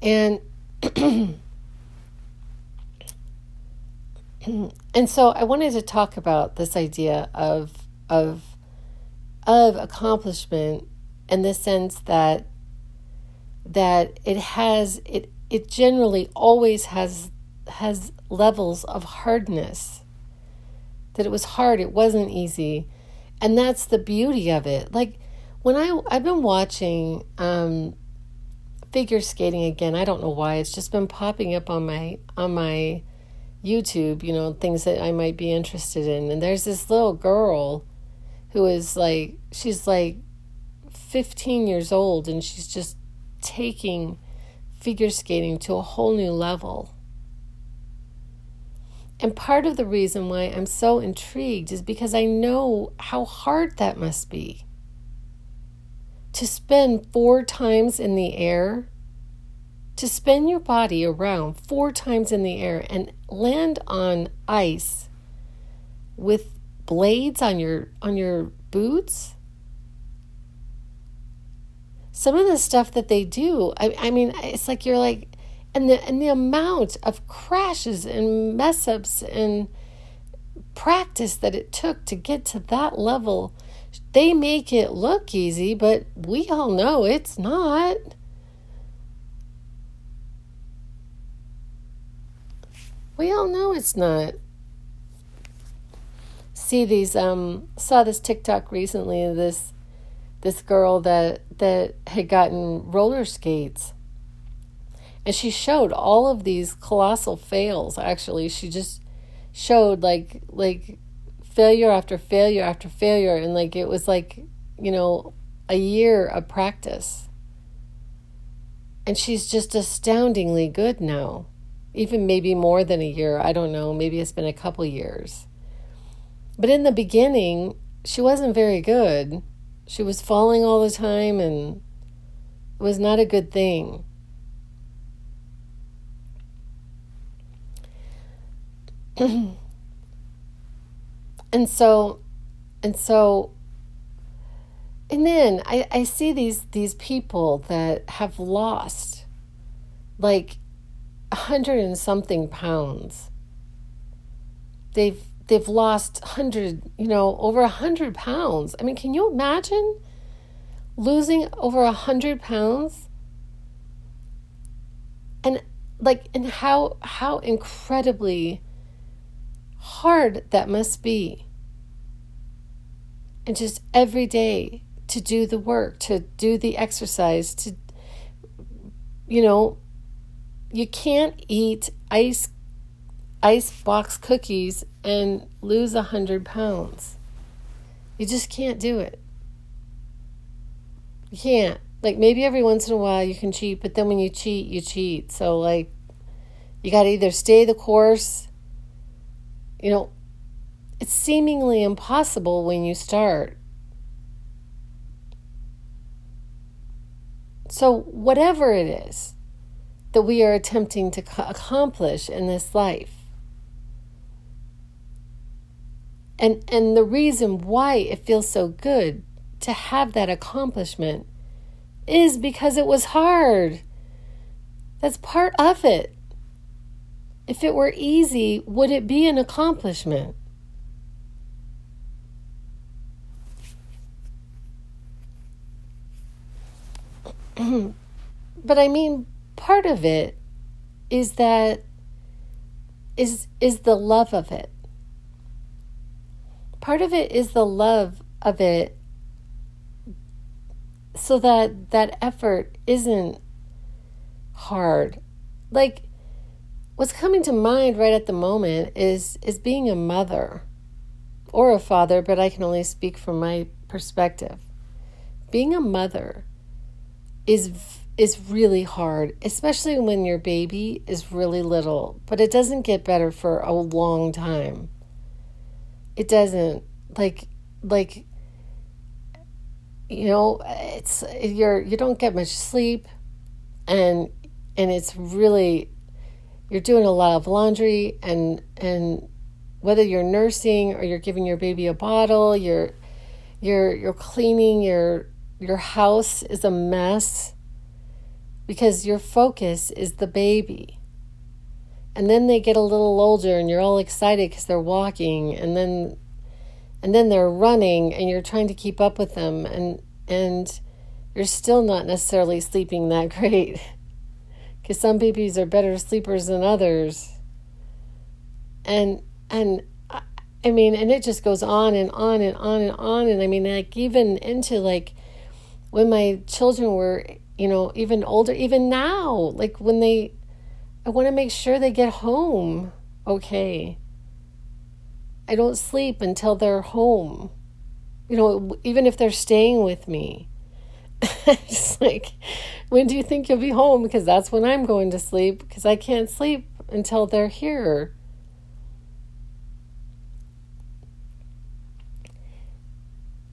And 0.00 0.40
and 0.96 1.42
so 5.06 5.28
I 5.28 5.44
wanted 5.44 5.74
to 5.74 5.82
talk 5.82 6.16
about 6.16 6.56
this 6.56 6.74
idea 6.74 7.28
of 7.34 7.70
of 8.08 8.53
of 9.46 9.76
accomplishment 9.76 10.88
in 11.28 11.42
the 11.42 11.54
sense 11.54 12.00
that 12.00 12.46
that 13.66 14.18
it 14.24 14.36
has 14.36 15.00
it 15.04 15.30
it 15.50 15.68
generally 15.68 16.28
always 16.34 16.86
has 16.86 17.30
has 17.68 18.12
levels 18.28 18.84
of 18.84 19.04
hardness. 19.04 20.02
That 21.14 21.26
it 21.26 21.30
was 21.30 21.44
hard 21.44 21.80
it 21.80 21.92
wasn't 21.92 22.30
easy. 22.30 22.88
And 23.40 23.56
that's 23.56 23.84
the 23.84 23.98
beauty 23.98 24.50
of 24.50 24.66
it. 24.66 24.92
Like 24.92 25.18
when 25.64 25.76
i 25.76 25.98
i've 26.10 26.22
been 26.22 26.42
watching 26.42 27.24
um 27.38 27.94
figure 28.92 29.20
skating 29.20 29.64
again 29.64 29.94
i 29.96 30.04
don't 30.04 30.20
know 30.20 30.28
why 30.28 30.56
it's 30.56 30.70
just 30.70 30.92
been 30.92 31.08
popping 31.08 31.54
up 31.54 31.70
on 31.70 31.86
my 31.86 32.18
on 32.36 32.54
my 32.54 33.02
youtube 33.64 34.22
you 34.22 34.32
know 34.32 34.52
things 34.52 34.84
that 34.84 35.02
i 35.02 35.10
might 35.10 35.36
be 35.36 35.50
interested 35.50 36.06
in. 36.06 36.30
And 36.30 36.42
there's 36.42 36.64
this 36.64 36.90
little 36.90 37.14
girl 37.14 37.82
who 38.54 38.64
is 38.64 38.96
like 38.96 39.36
she's 39.52 39.86
like 39.86 40.16
15 40.90 41.66
years 41.66 41.92
old 41.92 42.26
and 42.26 42.42
she's 42.42 42.66
just 42.66 42.96
taking 43.42 44.18
figure 44.80 45.10
skating 45.10 45.58
to 45.58 45.74
a 45.74 45.82
whole 45.82 46.16
new 46.16 46.32
level 46.32 46.94
and 49.20 49.34
part 49.34 49.64
of 49.64 49.76
the 49.76 49.86
reason 49.86 50.28
why 50.28 50.42
I'm 50.42 50.66
so 50.66 50.98
intrigued 50.98 51.72
is 51.72 51.82
because 51.82 52.14
I 52.14 52.24
know 52.24 52.92
how 52.98 53.24
hard 53.24 53.76
that 53.76 53.96
must 53.96 54.28
be. 54.28 54.66
To 56.34 56.46
spin 56.46 57.06
four 57.12 57.44
times 57.44 58.00
in 58.00 58.16
the 58.16 58.36
air, 58.36 58.88
to 59.96 60.08
spin 60.08 60.48
your 60.48 60.60
body 60.60 61.04
around 61.04 61.54
four 61.54 61.92
times 61.92 62.32
in 62.32 62.42
the 62.42 62.60
air 62.60 62.84
and 62.90 63.12
land 63.28 63.78
on 63.86 64.28
ice 64.48 65.08
with 66.16 66.53
blades 66.86 67.42
on 67.42 67.58
your 67.58 67.88
on 68.02 68.16
your 68.16 68.44
boots? 68.70 69.34
Some 72.12 72.36
of 72.36 72.46
the 72.46 72.58
stuff 72.58 72.92
that 72.92 73.08
they 73.08 73.24
do 73.24 73.72
I, 73.78 73.94
I 73.98 74.10
mean 74.10 74.32
it's 74.42 74.68
like 74.68 74.86
you're 74.86 74.98
like 74.98 75.28
and 75.74 75.90
the 75.90 76.02
and 76.04 76.22
the 76.22 76.28
amount 76.28 76.96
of 77.02 77.26
crashes 77.26 78.06
and 78.06 78.56
mess 78.56 78.86
ups 78.86 79.22
and 79.22 79.68
practice 80.74 81.36
that 81.36 81.54
it 81.54 81.72
took 81.72 82.04
to 82.06 82.16
get 82.16 82.44
to 82.44 82.60
that 82.60 82.98
level 82.98 83.52
they 84.12 84.32
make 84.32 84.72
it 84.72 84.92
look 84.92 85.34
easy 85.34 85.74
but 85.74 86.06
we 86.14 86.48
all 86.48 86.70
know 86.70 87.04
it's 87.04 87.38
not. 87.38 87.96
We 93.16 93.30
all 93.30 93.46
know 93.46 93.72
it's 93.72 93.96
not 93.96 94.34
see 96.64 96.84
these 96.84 97.14
um 97.14 97.68
saw 97.76 98.02
this 98.02 98.20
TikTok 98.20 98.72
recently 98.72 99.22
of 99.22 99.36
this 99.36 99.72
this 100.40 100.62
girl 100.62 101.00
that 101.00 101.42
that 101.58 101.94
had 102.06 102.28
gotten 102.28 102.90
roller 102.90 103.24
skates. 103.24 103.92
And 105.26 105.34
she 105.34 105.50
showed 105.50 105.92
all 105.92 106.26
of 106.26 106.44
these 106.44 106.74
colossal 106.74 107.36
fails 107.36 107.98
actually. 107.98 108.48
She 108.48 108.68
just 108.68 109.02
showed 109.52 110.02
like 110.02 110.42
like 110.48 110.98
failure 111.44 111.90
after 111.90 112.18
failure 112.18 112.62
after 112.62 112.88
failure. 112.88 113.36
And 113.36 113.54
like 113.54 113.76
it 113.76 113.88
was 113.88 114.08
like 114.08 114.40
you 114.80 114.90
know 114.90 115.34
a 115.68 115.76
year 115.76 116.26
of 116.26 116.48
practice. 116.48 117.28
And 119.06 119.18
she's 119.18 119.50
just 119.50 119.74
astoundingly 119.74 120.68
good 120.68 120.98
now. 120.98 121.46
Even 121.92 122.26
maybe 122.26 122.54
more 122.54 122.84
than 122.84 123.02
a 123.02 123.08
year. 123.08 123.38
I 123.38 123.52
don't 123.52 123.70
know. 123.70 123.92
Maybe 123.92 124.18
it's 124.18 124.32
been 124.32 124.46
a 124.46 124.52
couple 124.52 124.84
years 124.84 125.46
but 126.58 126.70
in 126.70 126.82
the 126.82 126.92
beginning 126.92 127.78
she 128.04 128.20
wasn't 128.20 128.54
very 128.54 128.80
good. 128.80 129.42
She 129.86 130.02
was 130.02 130.20
falling 130.20 130.62
all 130.62 130.82
the 130.82 130.90
time 130.90 131.40
and 131.40 131.76
it 132.78 132.82
was 132.82 132.98
not 132.98 133.18
a 133.18 133.24
good 133.24 133.50
thing. 133.50 134.04
And 141.54 141.68
so 141.68 142.18
and 142.82 142.96
so 142.96 143.52
and 145.08 145.24
then 145.24 145.62
I, 145.64 145.86
I 145.88 146.02
see 146.02 146.32
these 146.32 146.64
these 146.72 146.96
people 146.96 147.58
that 147.68 148.10
have 148.10 148.40
lost 148.40 149.26
like 150.18 150.56
a 151.30 151.36
hundred 151.36 151.78
and 151.78 151.96
something 151.96 152.48
pounds. 152.48 153.30
They've 154.94 155.24
they've 155.46 155.68
lost 155.68 156.22
hundred 156.24 156.82
you 156.98 157.06
know 157.06 157.36
over 157.38 157.60
a 157.60 157.68
hundred 157.68 158.14
pounds 158.14 158.74
i 158.80 158.82
mean 158.82 158.96
can 158.96 159.14
you 159.14 159.30
imagine 159.30 160.00
losing 160.96 161.48
over 161.54 161.82
a 161.82 161.92
hundred 161.92 162.40
pounds 162.40 163.08
and 165.42 165.62
like 166.00 166.26
and 166.34 166.46
how 166.46 166.96
how 167.02 167.38
incredibly 167.38 168.60
hard 169.84 170.50
that 170.50 170.68
must 170.68 171.02
be. 171.02 171.46
And 173.46 173.54
just 173.54 173.82
every 173.92 174.26
day 174.26 174.82
to 175.08 175.20
do 175.20 175.46
the 175.46 175.58
work, 175.58 175.98
to 176.00 176.20
do 176.20 176.56
the 176.56 176.78
exercise, 176.78 177.54
to, 177.56 177.76
you 179.28 179.42
know, 179.42 179.76
you 180.72 180.86
can't 180.86 181.44
eat 181.48 181.90
ice 182.10 182.48
ice 183.42 183.70
box 183.82 184.16
cookies 184.16 184.84
and 185.04 185.46
lose 185.60 185.94
a 185.94 186.02
hundred 186.02 186.44
pounds. 186.44 187.16
You 188.18 188.26
just 188.26 188.48
can't 188.48 188.80
do 188.80 188.98
it. 188.98 189.20
You 191.30 191.38
can't. 191.38 191.80
Like 192.02 192.18
maybe 192.18 192.44
every 192.44 192.62
once 192.62 192.86
in 192.88 192.94
a 192.94 192.96
while 192.96 193.22
you 193.22 193.34
can 193.34 193.52
cheat, 193.52 193.80
but 193.80 193.94
then 193.94 194.08
when 194.08 194.18
you 194.18 194.28
cheat, 194.28 194.66
you 194.66 194.80
cheat. 194.80 195.30
So 195.32 195.58
like 195.58 195.90
you 196.82 196.90
got 196.90 197.04
to 197.04 197.08
either 197.08 197.30
stay 197.30 197.64
the 197.64 197.74
course. 197.74 198.48
You 199.82 199.90
know, 199.90 200.12
it's 201.00 201.12
seemingly 201.12 201.82
impossible 201.82 202.64
when 202.64 202.84
you 202.84 202.94
start. 202.94 203.58
So 207.68 208.00
whatever 208.02 208.72
it 208.72 209.08
is 209.08 209.34
that 210.12 210.22
we 210.22 210.42
are 210.44 210.52
attempting 210.52 211.10
to 211.10 211.22
accomplish 211.38 212.28
in 212.28 212.46
this 212.46 212.74
life, 212.74 213.13
And 216.38 216.64
and 216.70 216.96
the 216.96 217.04
reason 217.04 217.58
why 217.58 217.96
it 217.96 218.24
feels 218.26 218.48
so 218.48 218.68
good 218.68 219.22
to 219.60 219.72
have 219.72 220.12
that 220.12 220.28
accomplishment 220.28 221.26
is 222.06 222.36
because 222.36 222.76
it 222.76 222.86
was 222.86 223.06
hard. 223.06 223.80
That's 225.00 225.16
part 225.16 225.54
of 225.58 225.84
it. 225.84 226.14
If 227.46 227.62
it 227.62 227.74
were 227.74 227.92
easy, 227.94 228.62
would 228.66 228.90
it 228.90 229.06
be 229.06 229.28
an 229.28 229.38
accomplishment? 229.38 230.34
but 238.64 238.78
I 238.78 238.88
mean, 238.88 239.26
part 239.56 239.86
of 239.86 240.04
it 240.04 240.36
is 241.10 241.32
that 241.32 241.84
is 243.16 243.46
is 243.60 243.80
the 243.80 243.94
love 243.94 244.34
of 244.34 244.50
it 244.50 244.73
part 246.84 247.00
of 247.00 247.14
it 247.14 247.32
is 247.32 247.52
the 247.52 247.64
love 247.64 248.22
of 248.42 248.60
it 248.60 248.94
so 251.16 251.38
that 251.38 251.92
that 251.92 252.18
effort 252.20 252.76
isn't 252.86 253.38
hard. 254.52 255.18
Like 255.70 256.02
what's 256.96 257.10
coming 257.10 257.42
to 257.44 257.52
mind 257.52 257.98
right 257.98 258.12
at 258.12 258.26
the 258.26 258.34
moment 258.34 258.92
is 258.98 259.38
is 259.40 259.58
being 259.58 259.88
a 259.88 259.94
mother 259.94 260.60
or 261.54 261.72
a 261.72 261.78
father 261.78 262.20
but 262.20 262.38
i 262.38 262.50
can 262.50 262.62
only 262.62 262.82
speak 262.82 263.16
from 263.16 263.40
my 263.40 263.66
perspective. 263.88 264.60
Being 265.50 265.74
a 265.74 265.80
mother 265.80 266.44
is 267.46 267.72
is 268.18 268.38
really 268.50 268.82
hard 268.82 269.32
especially 269.40 269.98
when 269.98 270.26
your 270.26 270.38
baby 270.38 271.02
is 271.06 271.32
really 271.32 271.62
little 271.62 272.20
but 272.26 272.42
it 272.42 272.50
doesn't 272.50 272.82
get 272.82 273.04
better 273.04 273.30
for 273.30 273.60
a 273.60 273.72
long 273.72 274.32
time 274.32 274.90
it 276.16 276.28
doesn't 276.28 276.82
like 277.16 277.48
like 277.82 278.24
you 280.08 280.26
know 280.26 280.60
it's 280.64 281.24
you're 281.40 281.80
you 281.80 281.96
don't 281.96 282.18
get 282.18 282.34
much 282.34 282.48
sleep 282.48 283.08
and 283.86 284.30
and 284.76 284.90
it's 284.90 285.16
really 285.16 285.90
you're 286.70 286.80
doing 286.80 287.04
a 287.04 287.10
lot 287.10 287.36
of 287.36 287.46
laundry 287.46 288.18
and 288.22 288.62
and 288.76 289.28
whether 289.80 290.02
you're 290.02 290.22
nursing 290.22 290.94
or 290.94 291.04
you're 291.04 291.18
giving 291.18 291.44
your 291.44 291.56
baby 291.56 291.86
a 291.86 291.94
bottle 291.94 292.56
you're 292.56 292.92
you're 293.60 293.94
you're 293.94 294.14
cleaning 294.14 294.82
your 294.82 295.26
your 295.58 295.76
house 295.76 296.42
is 296.44 296.64
a 296.64 296.70
mess 296.70 297.54
because 298.66 299.06
your 299.06 299.18
focus 299.18 299.90
is 299.90 300.14
the 300.14 300.26
baby 300.26 300.98
and 302.16 302.30
then 302.30 302.46
they 302.46 302.60
get 302.60 302.76
a 302.76 302.80
little 302.80 303.20
older 303.20 303.58
and 303.58 303.68
you're 303.68 303.80
all 303.80 303.98
excited 303.98 304.50
because 304.50 304.64
they're 304.64 304.80
walking 304.80 305.54
and 305.54 305.76
then 305.76 306.16
and 307.02 307.14
then 307.14 307.28
they're 307.28 307.50
running 307.50 308.14
and 308.14 308.28
you're 308.30 308.42
trying 308.42 308.68
to 308.68 308.74
keep 308.74 309.00
up 309.00 309.18
with 309.18 309.34
them 309.34 309.66
and 309.66 310.02
and 310.28 310.80
you're 311.34 311.44
still 311.44 311.82
not 311.82 312.06
necessarily 312.06 312.60
sleeping 312.60 313.08
that 313.08 313.28
great 313.38 313.80
because 314.80 315.00
some 315.00 315.18
babies 315.18 315.58
are 315.58 315.66
better 315.66 315.98
sleepers 315.98 316.46
than 316.46 316.62
others 316.62 317.32
and 318.84 319.22
and 319.50 319.82
I 320.64 320.70
mean, 320.70 320.94
and 320.94 321.12
it 321.12 321.22
just 321.22 321.44
goes 321.44 321.62
on 321.62 321.94
and 321.94 322.10
on 322.12 322.40
and 322.40 322.56
on 322.56 322.80
and 322.80 322.92
on. 322.92 323.28
And 323.28 323.42
I 323.42 323.46
mean, 323.46 323.64
like, 323.64 323.96
even 323.96 324.38
into 324.38 324.78
like 324.78 325.14
when 325.90 326.08
my 326.08 326.40
children 326.46 326.92
were, 326.94 327.26
you 327.58 327.68
know, 327.68 327.92
even 327.94 328.24
older, 328.24 328.52
even 328.52 328.88
now, 328.88 329.34
like 329.34 329.78
when 329.78 330.00
they, 330.00 330.32
I 331.06 331.10
want 331.10 331.28
to 331.28 331.32
make 331.32 331.50
sure 331.50 331.78
they 331.78 331.90
get 331.90 332.12
home 332.12 332.92
okay. 333.26 333.98
I 335.48 335.54
don't 335.54 335.76
sleep 335.76 336.22
until 336.22 336.56
they're 336.56 336.80
home. 336.80 337.50
You 338.28 338.36
know, 338.36 338.76
even 338.82 339.06
if 339.06 339.16
they're 339.16 339.30
staying 339.30 339.82
with 339.82 340.08
me. 340.08 340.48
it's 341.22 342.00
like, 342.00 342.32
when 342.88 343.06
do 343.06 343.16
you 343.16 343.22
think 343.22 343.48
you'll 343.48 343.58
be 343.58 343.70
home? 343.70 344.02
Because 344.02 344.24
that's 344.24 344.50
when 344.50 344.64
I'm 344.64 344.86
going 344.86 345.10
to 345.10 345.18
sleep, 345.18 345.60
because 345.60 345.84
I 345.84 345.96
can't 345.96 346.30
sleep 346.30 346.68
until 346.88 347.26
they're 347.26 347.48
here. 347.48 348.14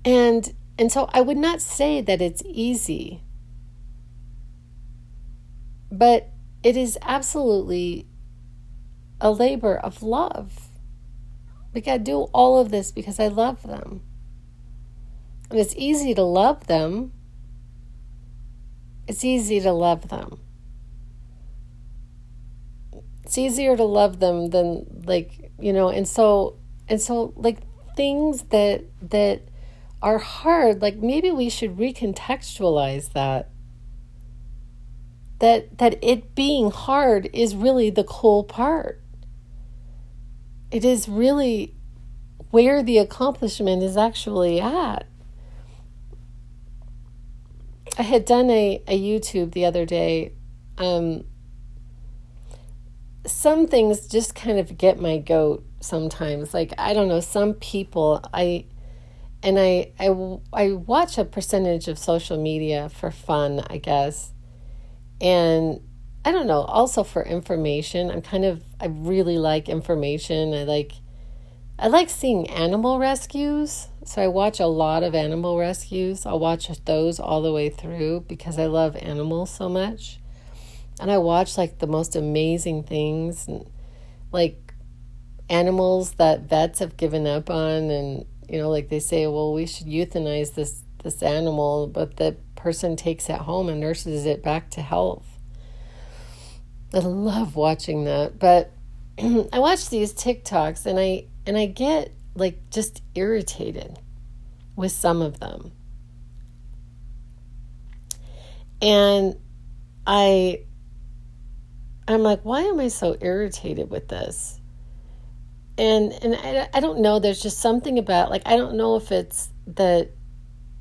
And 0.04 0.54
and 0.80 0.92
so 0.92 1.10
I 1.14 1.22
would 1.22 1.38
not 1.38 1.62
say 1.62 2.02
that 2.02 2.22
it's 2.22 2.42
easy. 2.46 3.22
But 5.92 6.31
it 6.64 6.78
is 6.78 6.98
absolutely 7.02 8.08
a 9.20 9.32
labor 9.32 9.78
of 9.78 10.04
love. 10.04 10.70
Like, 11.74 11.88
I 11.88 11.98
do 11.98 12.24
all 12.34 12.60
of 12.60 12.70
this 12.70 12.92
because 12.92 13.20
I 13.20 13.28
love 13.28 13.64
them. 13.64 14.02
And 15.50 15.60
it's 15.60 15.76
easy 15.76 16.14
to 16.16 16.24
love 16.24 16.68
them. 16.68 17.14
It's 19.08 19.24
easy 19.24 19.60
to 19.60 19.72
love 19.72 20.08
them. 20.10 20.40
It's 23.24 23.38
easier 23.38 23.76
to 23.76 23.84
love 23.84 24.20
them 24.20 24.50
than 24.50 25.04
like, 25.06 25.52
you 25.60 25.74
know, 25.74 25.90
and 25.90 26.08
so 26.08 26.58
and 26.88 27.02
so 27.02 27.34
like 27.36 27.60
things 27.96 28.44
that 28.50 28.84
that 29.02 29.42
are 30.02 30.18
hard, 30.18 30.82
like 30.82 30.98
maybe 30.98 31.32
we 31.32 31.50
should 31.50 31.78
recontextualize 31.78 33.14
that. 33.14 33.50
That 35.42 35.78
that 35.78 36.02
it 36.02 36.34
being 36.34 36.72
hard 36.72 37.30
is 37.34 37.56
really 37.56 37.92
the 37.92 38.04
cool 38.04 38.44
part 38.44 39.02
it 40.72 40.86
is 40.86 41.10
really 41.10 41.76
where 42.50 42.82
the 42.82 42.98
accomplishment 42.98 43.84
is 43.84 43.98
actually 43.98 44.60
at. 44.60 45.06
I 47.98 48.04
had 48.04 48.26
done 48.26 48.50
a, 48.50 48.82
a 48.88 49.00
YouTube 49.00 49.52
the 49.52 49.66
other 49.66 49.86
day. 49.86 50.34
Um, 50.78 51.26
some 53.28 53.68
things 53.68 54.08
just 54.08 54.34
kind 54.34 54.58
of 54.58 54.78
get 54.78 55.00
my 55.00 55.18
goat 55.18 55.66
sometimes. 55.82 56.54
Like, 56.54 56.74
I 56.78 56.94
don't 56.94 57.10
know, 57.10 57.20
some 57.20 57.54
people, 57.54 58.22
I, 58.34 58.66
and 59.44 59.60
I, 59.60 59.92
I, 60.00 60.40
I 60.54 60.72
watch 60.72 61.18
a 61.18 61.26
percentage 61.26 61.88
of 61.88 62.00
social 62.00 62.42
media 62.42 62.90
for 62.90 63.12
fun, 63.12 63.64
I 63.70 63.78
guess. 63.78 64.32
And 65.22 65.80
I 66.26 66.32
don't 66.32 66.48
know, 66.48 66.62
also 66.62 67.04
for 67.04 67.24
information. 67.24 68.12
I'm 68.12 68.22
kind 68.22 68.44
of 68.44 68.64
I 68.80 68.88
really 68.88 69.38
like 69.38 69.70
information. 69.70 70.54
I 70.54 70.64
like 70.64 70.94
I 71.80 71.88
like 71.88 72.10
seeing 72.10 72.50
animal 72.50 73.00
rescues. 73.00 73.88
So 74.04 74.22
I 74.22 74.28
watch 74.28 74.60
a 74.60 74.68
lot 74.68 75.04
of 75.04 75.16
animal 75.16 75.58
rescues. 75.58 76.26
I'll 76.26 76.40
watch 76.40 76.68
those 76.86 77.20
all 77.20 77.42
the 77.42 77.54
way 77.54 77.70
through 77.70 78.26
because 78.28 78.60
I 78.60 78.66
love 78.66 78.96
animals 78.98 79.52
so 79.52 79.70
much. 79.70 80.20
And 81.00 81.12
I 81.12 81.20
watch 81.20 81.58
like 81.58 81.80
the 81.80 81.88
most 81.88 82.16
amazing 82.16 82.84
things 82.84 83.48
and 83.48 83.70
like 84.32 84.74
animals 85.50 86.14
that 86.14 86.42
vets 86.42 86.80
have 86.80 86.98
given 86.98 87.28
up 87.28 87.50
on 87.50 87.90
and 87.90 88.26
you 88.48 88.58
know 88.58 88.70
like 88.70 88.88
they 88.88 89.00
say 89.00 89.28
well 89.28 89.54
we 89.54 89.66
should 89.66 89.86
euthanize 89.86 90.54
this 90.56 90.84
this 91.04 91.22
animal 91.22 91.88
but 91.88 92.16
the 92.16 92.38
person 92.62 92.96
takes 92.96 93.30
it 93.30 93.38
home 93.38 93.70
and 93.70 93.80
nurses 93.80 94.26
it 94.26 94.44
back 94.44 94.70
to 94.72 94.82
health 94.82 95.32
I 96.94 97.00
love 97.00 97.56
watching 97.56 98.04
that. 98.06 98.38
But 98.40 98.72
I 99.20 99.60
watch 99.60 99.90
these 99.90 100.14
TikToks 100.14 100.86
and 100.86 101.00
I 101.00 101.26
and 101.46 101.58
I 101.58 101.66
get 101.66 102.14
like 102.36 102.70
just 102.70 103.02
irritated 103.16 104.00
with 104.76 104.92
some 104.92 105.22
of 105.22 105.40
them. 105.40 105.72
And 108.82 109.36
I 110.06 110.62
I'm 112.08 112.24
like, 112.24 112.42
why 112.42 112.62
am 112.62 112.80
I 112.80 112.90
so 112.90 113.16
irritated 113.22 113.90
with 113.90 114.08
this? 114.10 114.60
And 115.78 116.12
and 116.12 116.36
I, 116.36 116.68
I 116.74 116.80
don't 116.80 117.00
know, 117.00 117.20
there's 117.20 117.42
just 117.42 117.60
something 117.60 117.98
about 118.00 118.30
like 118.30 118.42
I 118.46 118.58
don't 118.58 118.76
know 118.76 118.98
if 118.98 119.12
it's 119.12 119.50
that 119.68 120.12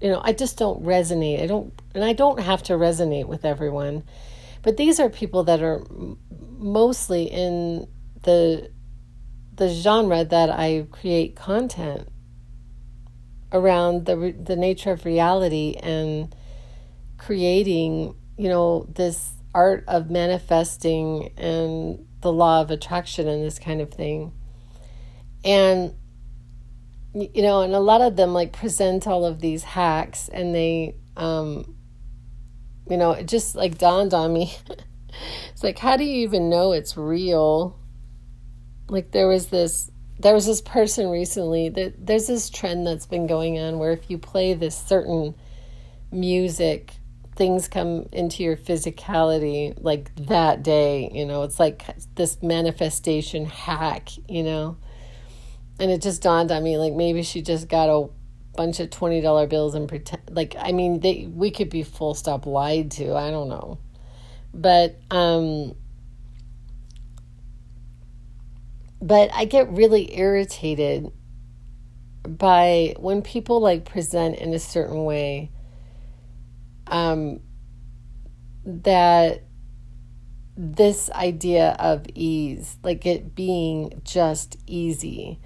you 0.00 0.08
know, 0.08 0.20
I 0.24 0.32
just 0.32 0.56
don't 0.56 0.82
resonate. 0.82 1.42
I 1.42 1.46
don't 1.46 1.72
and 1.94 2.04
I 2.04 2.12
don't 2.12 2.40
have 2.40 2.62
to 2.64 2.74
resonate 2.74 3.26
with 3.26 3.44
everyone. 3.44 4.04
But 4.62 4.76
these 4.76 5.00
are 5.00 5.08
people 5.08 5.44
that 5.44 5.62
are 5.62 5.82
mostly 6.58 7.24
in 7.24 7.88
the 8.22 8.70
the 9.54 9.68
genre 9.68 10.24
that 10.24 10.50
I 10.50 10.86
create 10.90 11.36
content 11.36 12.08
around 13.52 14.06
the 14.06 14.34
the 14.38 14.56
nature 14.56 14.92
of 14.92 15.04
reality 15.04 15.76
and 15.82 16.34
creating, 17.18 18.14
you 18.38 18.48
know, 18.48 18.86
this 18.88 19.32
art 19.54 19.84
of 19.88 20.10
manifesting 20.10 21.32
and 21.36 22.06
the 22.20 22.32
law 22.32 22.60
of 22.60 22.70
attraction 22.70 23.28
and 23.28 23.44
this 23.44 23.58
kind 23.58 23.80
of 23.80 23.90
thing. 23.92 24.32
And 25.44 25.94
you 27.14 27.42
know, 27.42 27.62
and 27.62 27.74
a 27.74 27.80
lot 27.80 28.00
of 28.00 28.16
them 28.16 28.32
like 28.32 28.52
present 28.52 29.06
all 29.06 29.24
of 29.24 29.40
these 29.40 29.62
hacks 29.62 30.28
and 30.28 30.54
they 30.54 30.96
um 31.16 31.76
you 32.88 32.96
know, 32.96 33.12
it 33.12 33.28
just 33.28 33.54
like 33.54 33.78
dawned 33.78 34.14
on 34.14 34.32
me. 34.32 34.54
it's 35.52 35.62
like 35.62 35.78
how 35.78 35.96
do 35.96 36.04
you 36.04 36.22
even 36.22 36.48
know 36.48 36.72
it's 36.72 36.96
real? 36.96 37.78
Like 38.88 39.12
there 39.12 39.28
was 39.28 39.46
this 39.46 39.90
there 40.18 40.34
was 40.34 40.46
this 40.46 40.60
person 40.60 41.08
recently 41.08 41.70
that 41.70 42.06
there's 42.06 42.26
this 42.26 42.50
trend 42.50 42.86
that's 42.86 43.06
been 43.06 43.26
going 43.26 43.58
on 43.58 43.78
where 43.78 43.92
if 43.92 44.10
you 44.10 44.18
play 44.18 44.52
this 44.54 44.76
certain 44.76 45.34
music 46.12 46.92
things 47.36 47.68
come 47.68 48.06
into 48.12 48.42
your 48.42 48.56
physicality 48.56 49.72
like 49.80 50.14
that 50.16 50.62
day 50.62 51.10
you 51.14 51.24
know 51.24 51.42
it's 51.42 51.58
like 51.58 51.86
this 52.16 52.42
manifestation 52.42 53.46
hack 53.46 54.10
you 54.28 54.42
know 54.42 54.76
and 55.80 55.90
it 55.90 56.02
just 56.02 56.22
dawned 56.22 56.52
on 56.52 56.62
me 56.62 56.76
like 56.76 56.92
maybe 56.92 57.22
she 57.22 57.40
just 57.42 57.68
got 57.68 57.88
a 57.88 58.08
bunch 58.54 58.78
of 58.80 58.90
$20 58.90 59.48
bills 59.48 59.74
and 59.74 59.88
pretend 59.88 60.22
like 60.30 60.54
i 60.58 60.72
mean 60.72 61.00
they 61.00 61.26
we 61.32 61.50
could 61.50 61.70
be 61.70 61.82
full 61.82 62.14
stop 62.14 62.46
lied 62.46 62.90
to 62.90 63.14
i 63.14 63.30
don't 63.30 63.48
know. 63.48 63.78
But 64.52 64.98
um 65.10 65.74
but 69.00 69.30
i 69.32 69.44
get 69.44 69.70
really 69.70 70.16
irritated 70.18 71.10
by 72.28 72.94
when 72.98 73.22
people 73.22 73.60
like 73.60 73.84
present 73.84 74.36
in 74.36 74.52
a 74.52 74.58
certain 74.58 75.04
way 75.04 75.50
um 76.88 77.40
that 78.64 79.44
this 80.56 81.08
idea 81.12 81.76
of 81.78 82.04
ease 82.14 82.76
like 82.82 83.06
it 83.06 83.34
being 83.34 84.02
just 84.04 84.58
easy 84.66 85.40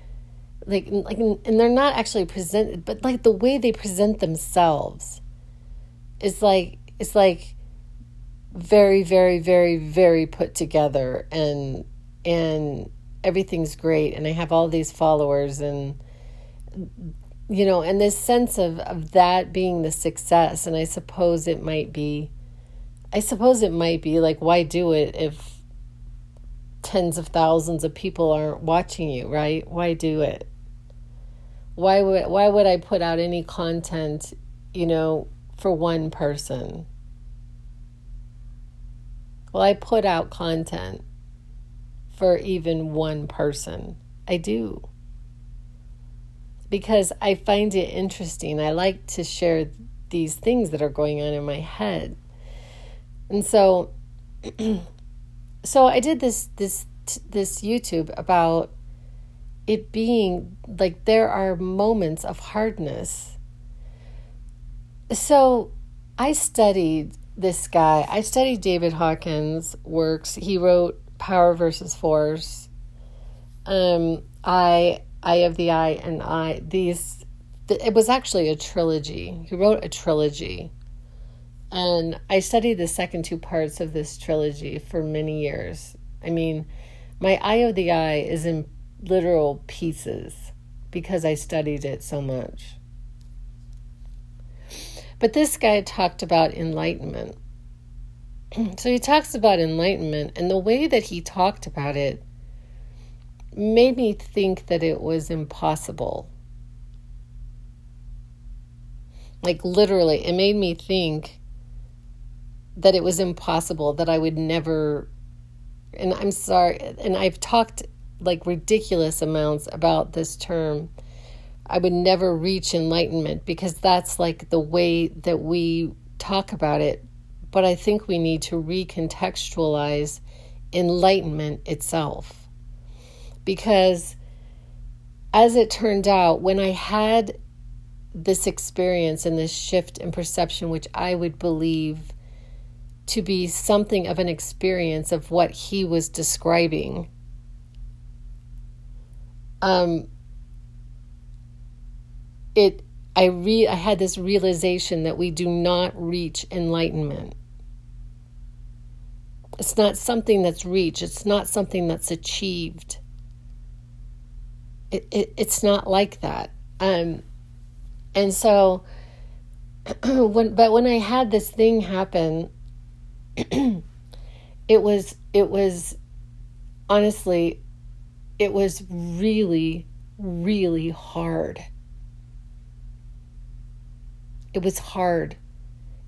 like 0.67 0.87
like 0.89 1.19
and 1.19 1.61
they're 1.61 1.69
not 1.69 1.95
actually 1.95 2.25
presented 2.25 2.85
but 2.85 3.03
like 3.05 3.23
the 3.23 3.31
way 3.31 3.59
they 3.59 3.73
present 3.73 4.21
themselves 4.21 5.21
is 6.21 6.41
like 6.43 6.79
it's 6.99 7.15
like 7.15 7.55
very 8.53 9.03
very 9.03 9.41
very 9.41 9.77
very 9.77 10.27
put 10.27 10.55
together 10.55 11.27
and 11.31 11.85
and 12.25 12.91
everything's 13.25 13.75
great. 13.75 14.15
And 14.15 14.27
I 14.27 14.33
have 14.33 14.53
all 14.53 14.69
these 14.69 14.93
followers 14.93 15.61
and 15.61 16.01
you 17.49 17.67
know 17.67 17.83
and 17.83 18.01
this 18.01 18.17
sense 18.17 18.59
of 18.59 18.79
of 18.81 19.13
that 19.13 19.53
being 19.53 19.83
the 19.83 19.91
success. 19.91 20.67
And 20.67 20.77
I 20.77 20.85
suppose 20.85 21.49
it 21.49 21.63
might 21.63 21.93
be 21.93 22.31
I 23.13 23.21
suppose 23.21 23.63
it 23.63 23.73
might 23.73 24.03
be 24.03 24.21
like 24.21 24.41
why 24.41 24.63
do 24.63 24.93
it 24.93 25.17
if 25.17 25.53
tens 26.83 27.17
of 27.17 27.29
thousands 27.29 27.83
of 27.83 27.95
people 27.95 28.31
aren't 28.31 28.63
watching 28.63 29.09
you 29.11 29.29
right? 29.29 29.67
Why 29.67 29.95
do 29.95 30.21
it 30.21 30.49
why 31.75 32.03
would 32.03 32.27
why 32.27 32.49
would 32.49 32.67
I 32.67 32.77
put 32.77 33.03
out 33.03 33.19
any 33.19 33.43
content, 33.43 34.33
you 34.73 34.87
know, 34.87 35.29
for 35.59 35.73
one 35.73 36.11
person? 36.11 36.87
Well, 39.53 39.63
I 39.63 39.75
put 39.75 40.05
out 40.05 40.31
content 40.31 41.03
for 42.17 42.37
even 42.39 42.93
one 42.93 43.29
person. 43.29 43.97
I 44.27 44.37
do. 44.37 44.89
Because 46.69 47.13
I 47.21 47.37
find 47.37 47.75
it 47.75 47.89
interesting. 47.91 48.61
I 48.61 48.73
like 48.73 49.07
to 49.09 49.23
share 49.23 49.69
these 50.11 50.35
things 50.35 50.71
that 50.71 50.83
are 50.83 50.89
going 50.89 51.21
on 51.21 51.35
in 51.35 51.45
my 51.45 51.61
head. 51.61 52.17
And 53.29 53.45
so 53.45 53.95
so 55.65 55.87
I 55.87 56.01
did 56.01 56.21
this 56.21 56.49
this 56.57 56.87
this 57.29 57.61
YouTube 57.61 58.13
about 58.17 58.74
it 59.67 59.93
being 59.93 60.57
like 60.79 61.05
there 61.05 61.29
are 61.29 61.57
moments 61.57 62.25
of 62.25 62.39
hardness. 62.39 63.39
So 65.13 65.73
I 66.19 66.33
studied 66.33 67.17
this 67.37 67.67
guy. 67.69 68.07
I 68.09 68.21
studied 68.21 68.61
David 68.61 68.93
Hawkins' 68.93 69.75
works. 69.83 70.35
He 70.35 70.59
wrote 70.59 71.01
Power 71.19 71.55
versus 71.55 71.95
Force. 71.95 72.69
Um, 73.67 74.23
I, 74.43 75.03
Eye 75.23 75.37
of 75.37 75.57
the 75.57 75.71
I, 75.71 75.91
and 75.91 76.23
I. 76.23 76.61
These, 76.63 77.25
it 77.69 77.95
was 77.95 78.09
actually 78.09 78.51
a 78.51 78.57
trilogy. 78.57 79.47
He 79.49 79.57
wrote 79.57 79.85
a 79.85 79.89
trilogy, 79.89 80.71
and 81.73 82.21
I 82.29 82.41
studied 82.41 82.75
the 82.75 82.87
second 82.87 83.25
two 83.25 83.39
parts 83.39 83.81
of 83.81 83.93
this 83.93 84.19
trilogy 84.19 84.79
for 84.79 85.03
many 85.03 85.43
years. 85.43 85.97
I 86.23 86.31
mean, 86.31 86.67
my 87.21 87.39
Eye 87.43 87.67
of 87.67 87.75
the 87.75 87.91
I 87.91 88.17
is 88.17 88.45
in 88.45 88.69
literal 89.09 89.63
pieces 89.67 90.53
because 90.91 91.25
I 91.25 91.35
studied 91.35 91.85
it 91.85 92.03
so 92.03 92.23
much. 92.23 92.77
But 95.19 95.33
this 95.33 95.57
guy 95.57 95.81
talked 95.81 96.23
about 96.23 96.55
enlightenment. 96.55 97.37
so 98.79 98.91
he 98.91 98.99
talks 98.99 99.35
about 99.35 99.59
enlightenment, 99.59 100.33
and 100.37 100.51
the 100.51 100.59
way 100.59 100.87
that 100.87 101.05
he 101.05 101.21
talked 101.21 101.67
about 101.67 101.97
it 101.97 102.23
made 103.57 103.97
me 103.97 104.13
think 104.13 104.67
that 104.67 104.83
it 104.83 105.01
was 105.01 105.31
impossible. 105.31 106.29
Like, 109.43 109.65
literally, 109.65 110.25
it 110.27 110.35
made 110.35 110.57
me 110.57 110.75
think 110.75 111.41
that 112.77 112.95
it 112.95 113.05
was 113.05 113.21
impossible, 113.21 113.95
that 113.95 114.09
I 114.09 114.19
would 114.19 114.37
never. 114.37 115.09
And 115.93 116.13
I'm 116.13 116.33
sorry, 116.33 116.79
and 116.81 117.17
I've 117.17 117.39
talked 117.39 117.85
like 118.21 118.47
ridiculous 118.47 119.23
amounts 119.23 119.69
about 119.73 120.13
this 120.13 120.37
term. 120.37 120.91
I 121.67 121.79
would 121.79 121.93
never 121.93 122.37
reach 122.37 122.75
enlightenment 122.75 123.45
because 123.45 123.75
that's 123.75 124.19
like 124.19 124.51
the 124.51 124.61
way 124.61 125.09
that 125.09 125.41
we 125.41 125.93
talk 126.19 126.53
about 126.53 126.81
it. 126.81 127.05
But 127.51 127.65
I 127.65 127.75
think 127.75 128.09
we 128.09 128.19
need 128.19 128.43
to 128.43 128.57
recontextualize 128.57 130.21
enlightenment 130.73 131.67
itself. 131.67 132.49
Because 133.45 134.17
as 135.33 135.57
it 135.57 135.71
turned 135.71 136.09
out, 136.09 136.43
when 136.43 136.59
I 136.61 136.71
had 136.71 137.39
this 138.15 138.47
experience 138.47 139.27
and 139.27 139.37
this 139.37 139.53
shift 139.53 139.99
in 139.99 140.13
perception, 140.13 140.71
which 140.71 140.87
I 140.95 141.15
would 141.15 141.39
believe 141.39 141.99
to 143.07 143.23
be 143.23 143.49
something 143.49 144.07
of 144.07 144.19
an 144.19 144.29
experience 144.29 145.13
of 145.13 145.31
what 145.31 145.51
he 145.51 145.85
was 145.85 146.09
describing, 146.09 147.11
um, 149.65 150.09
it 152.55 152.83
I 153.17 153.25
re 153.27 153.67
I 153.67 153.75
had 153.75 153.99
this 153.99 154.19
realization 154.19 155.05
that 155.05 155.17
we 155.17 155.31
do 155.31 155.49
not 155.49 155.93
reach 155.97 156.45
enlightenment. 156.51 157.35
It's 159.59 159.79
not 159.79 159.97
something 159.97 160.43
that's 160.43 160.67
reached. 160.67 161.01
It's 161.01 161.25
not 161.25 161.49
something 161.49 161.89
that's 161.89 162.11
achieved. 162.11 162.99
It, 164.91 165.09
it 165.11 165.33
it's 165.39 165.63
not 165.63 165.89
like 165.89 166.21
that. 166.21 166.51
Um, 166.79 167.23
and 168.15 168.35
so 168.35 168.85
when 170.05 170.55
but 170.55 170.73
when 170.73 170.87
I 170.87 170.99
had 170.99 171.31
this 171.31 171.49
thing 171.51 171.81
happen, 171.81 172.51
it 173.37 173.83
was 174.69 175.17
it 175.33 175.49
was 175.49 175.97
honestly 176.91 177.64
it 178.39 178.53
was 178.53 178.83
really, 178.89 179.87
really 180.19 180.91
hard. 180.91 181.65
It 184.53 184.63
was 184.63 184.79
hard. 184.79 185.37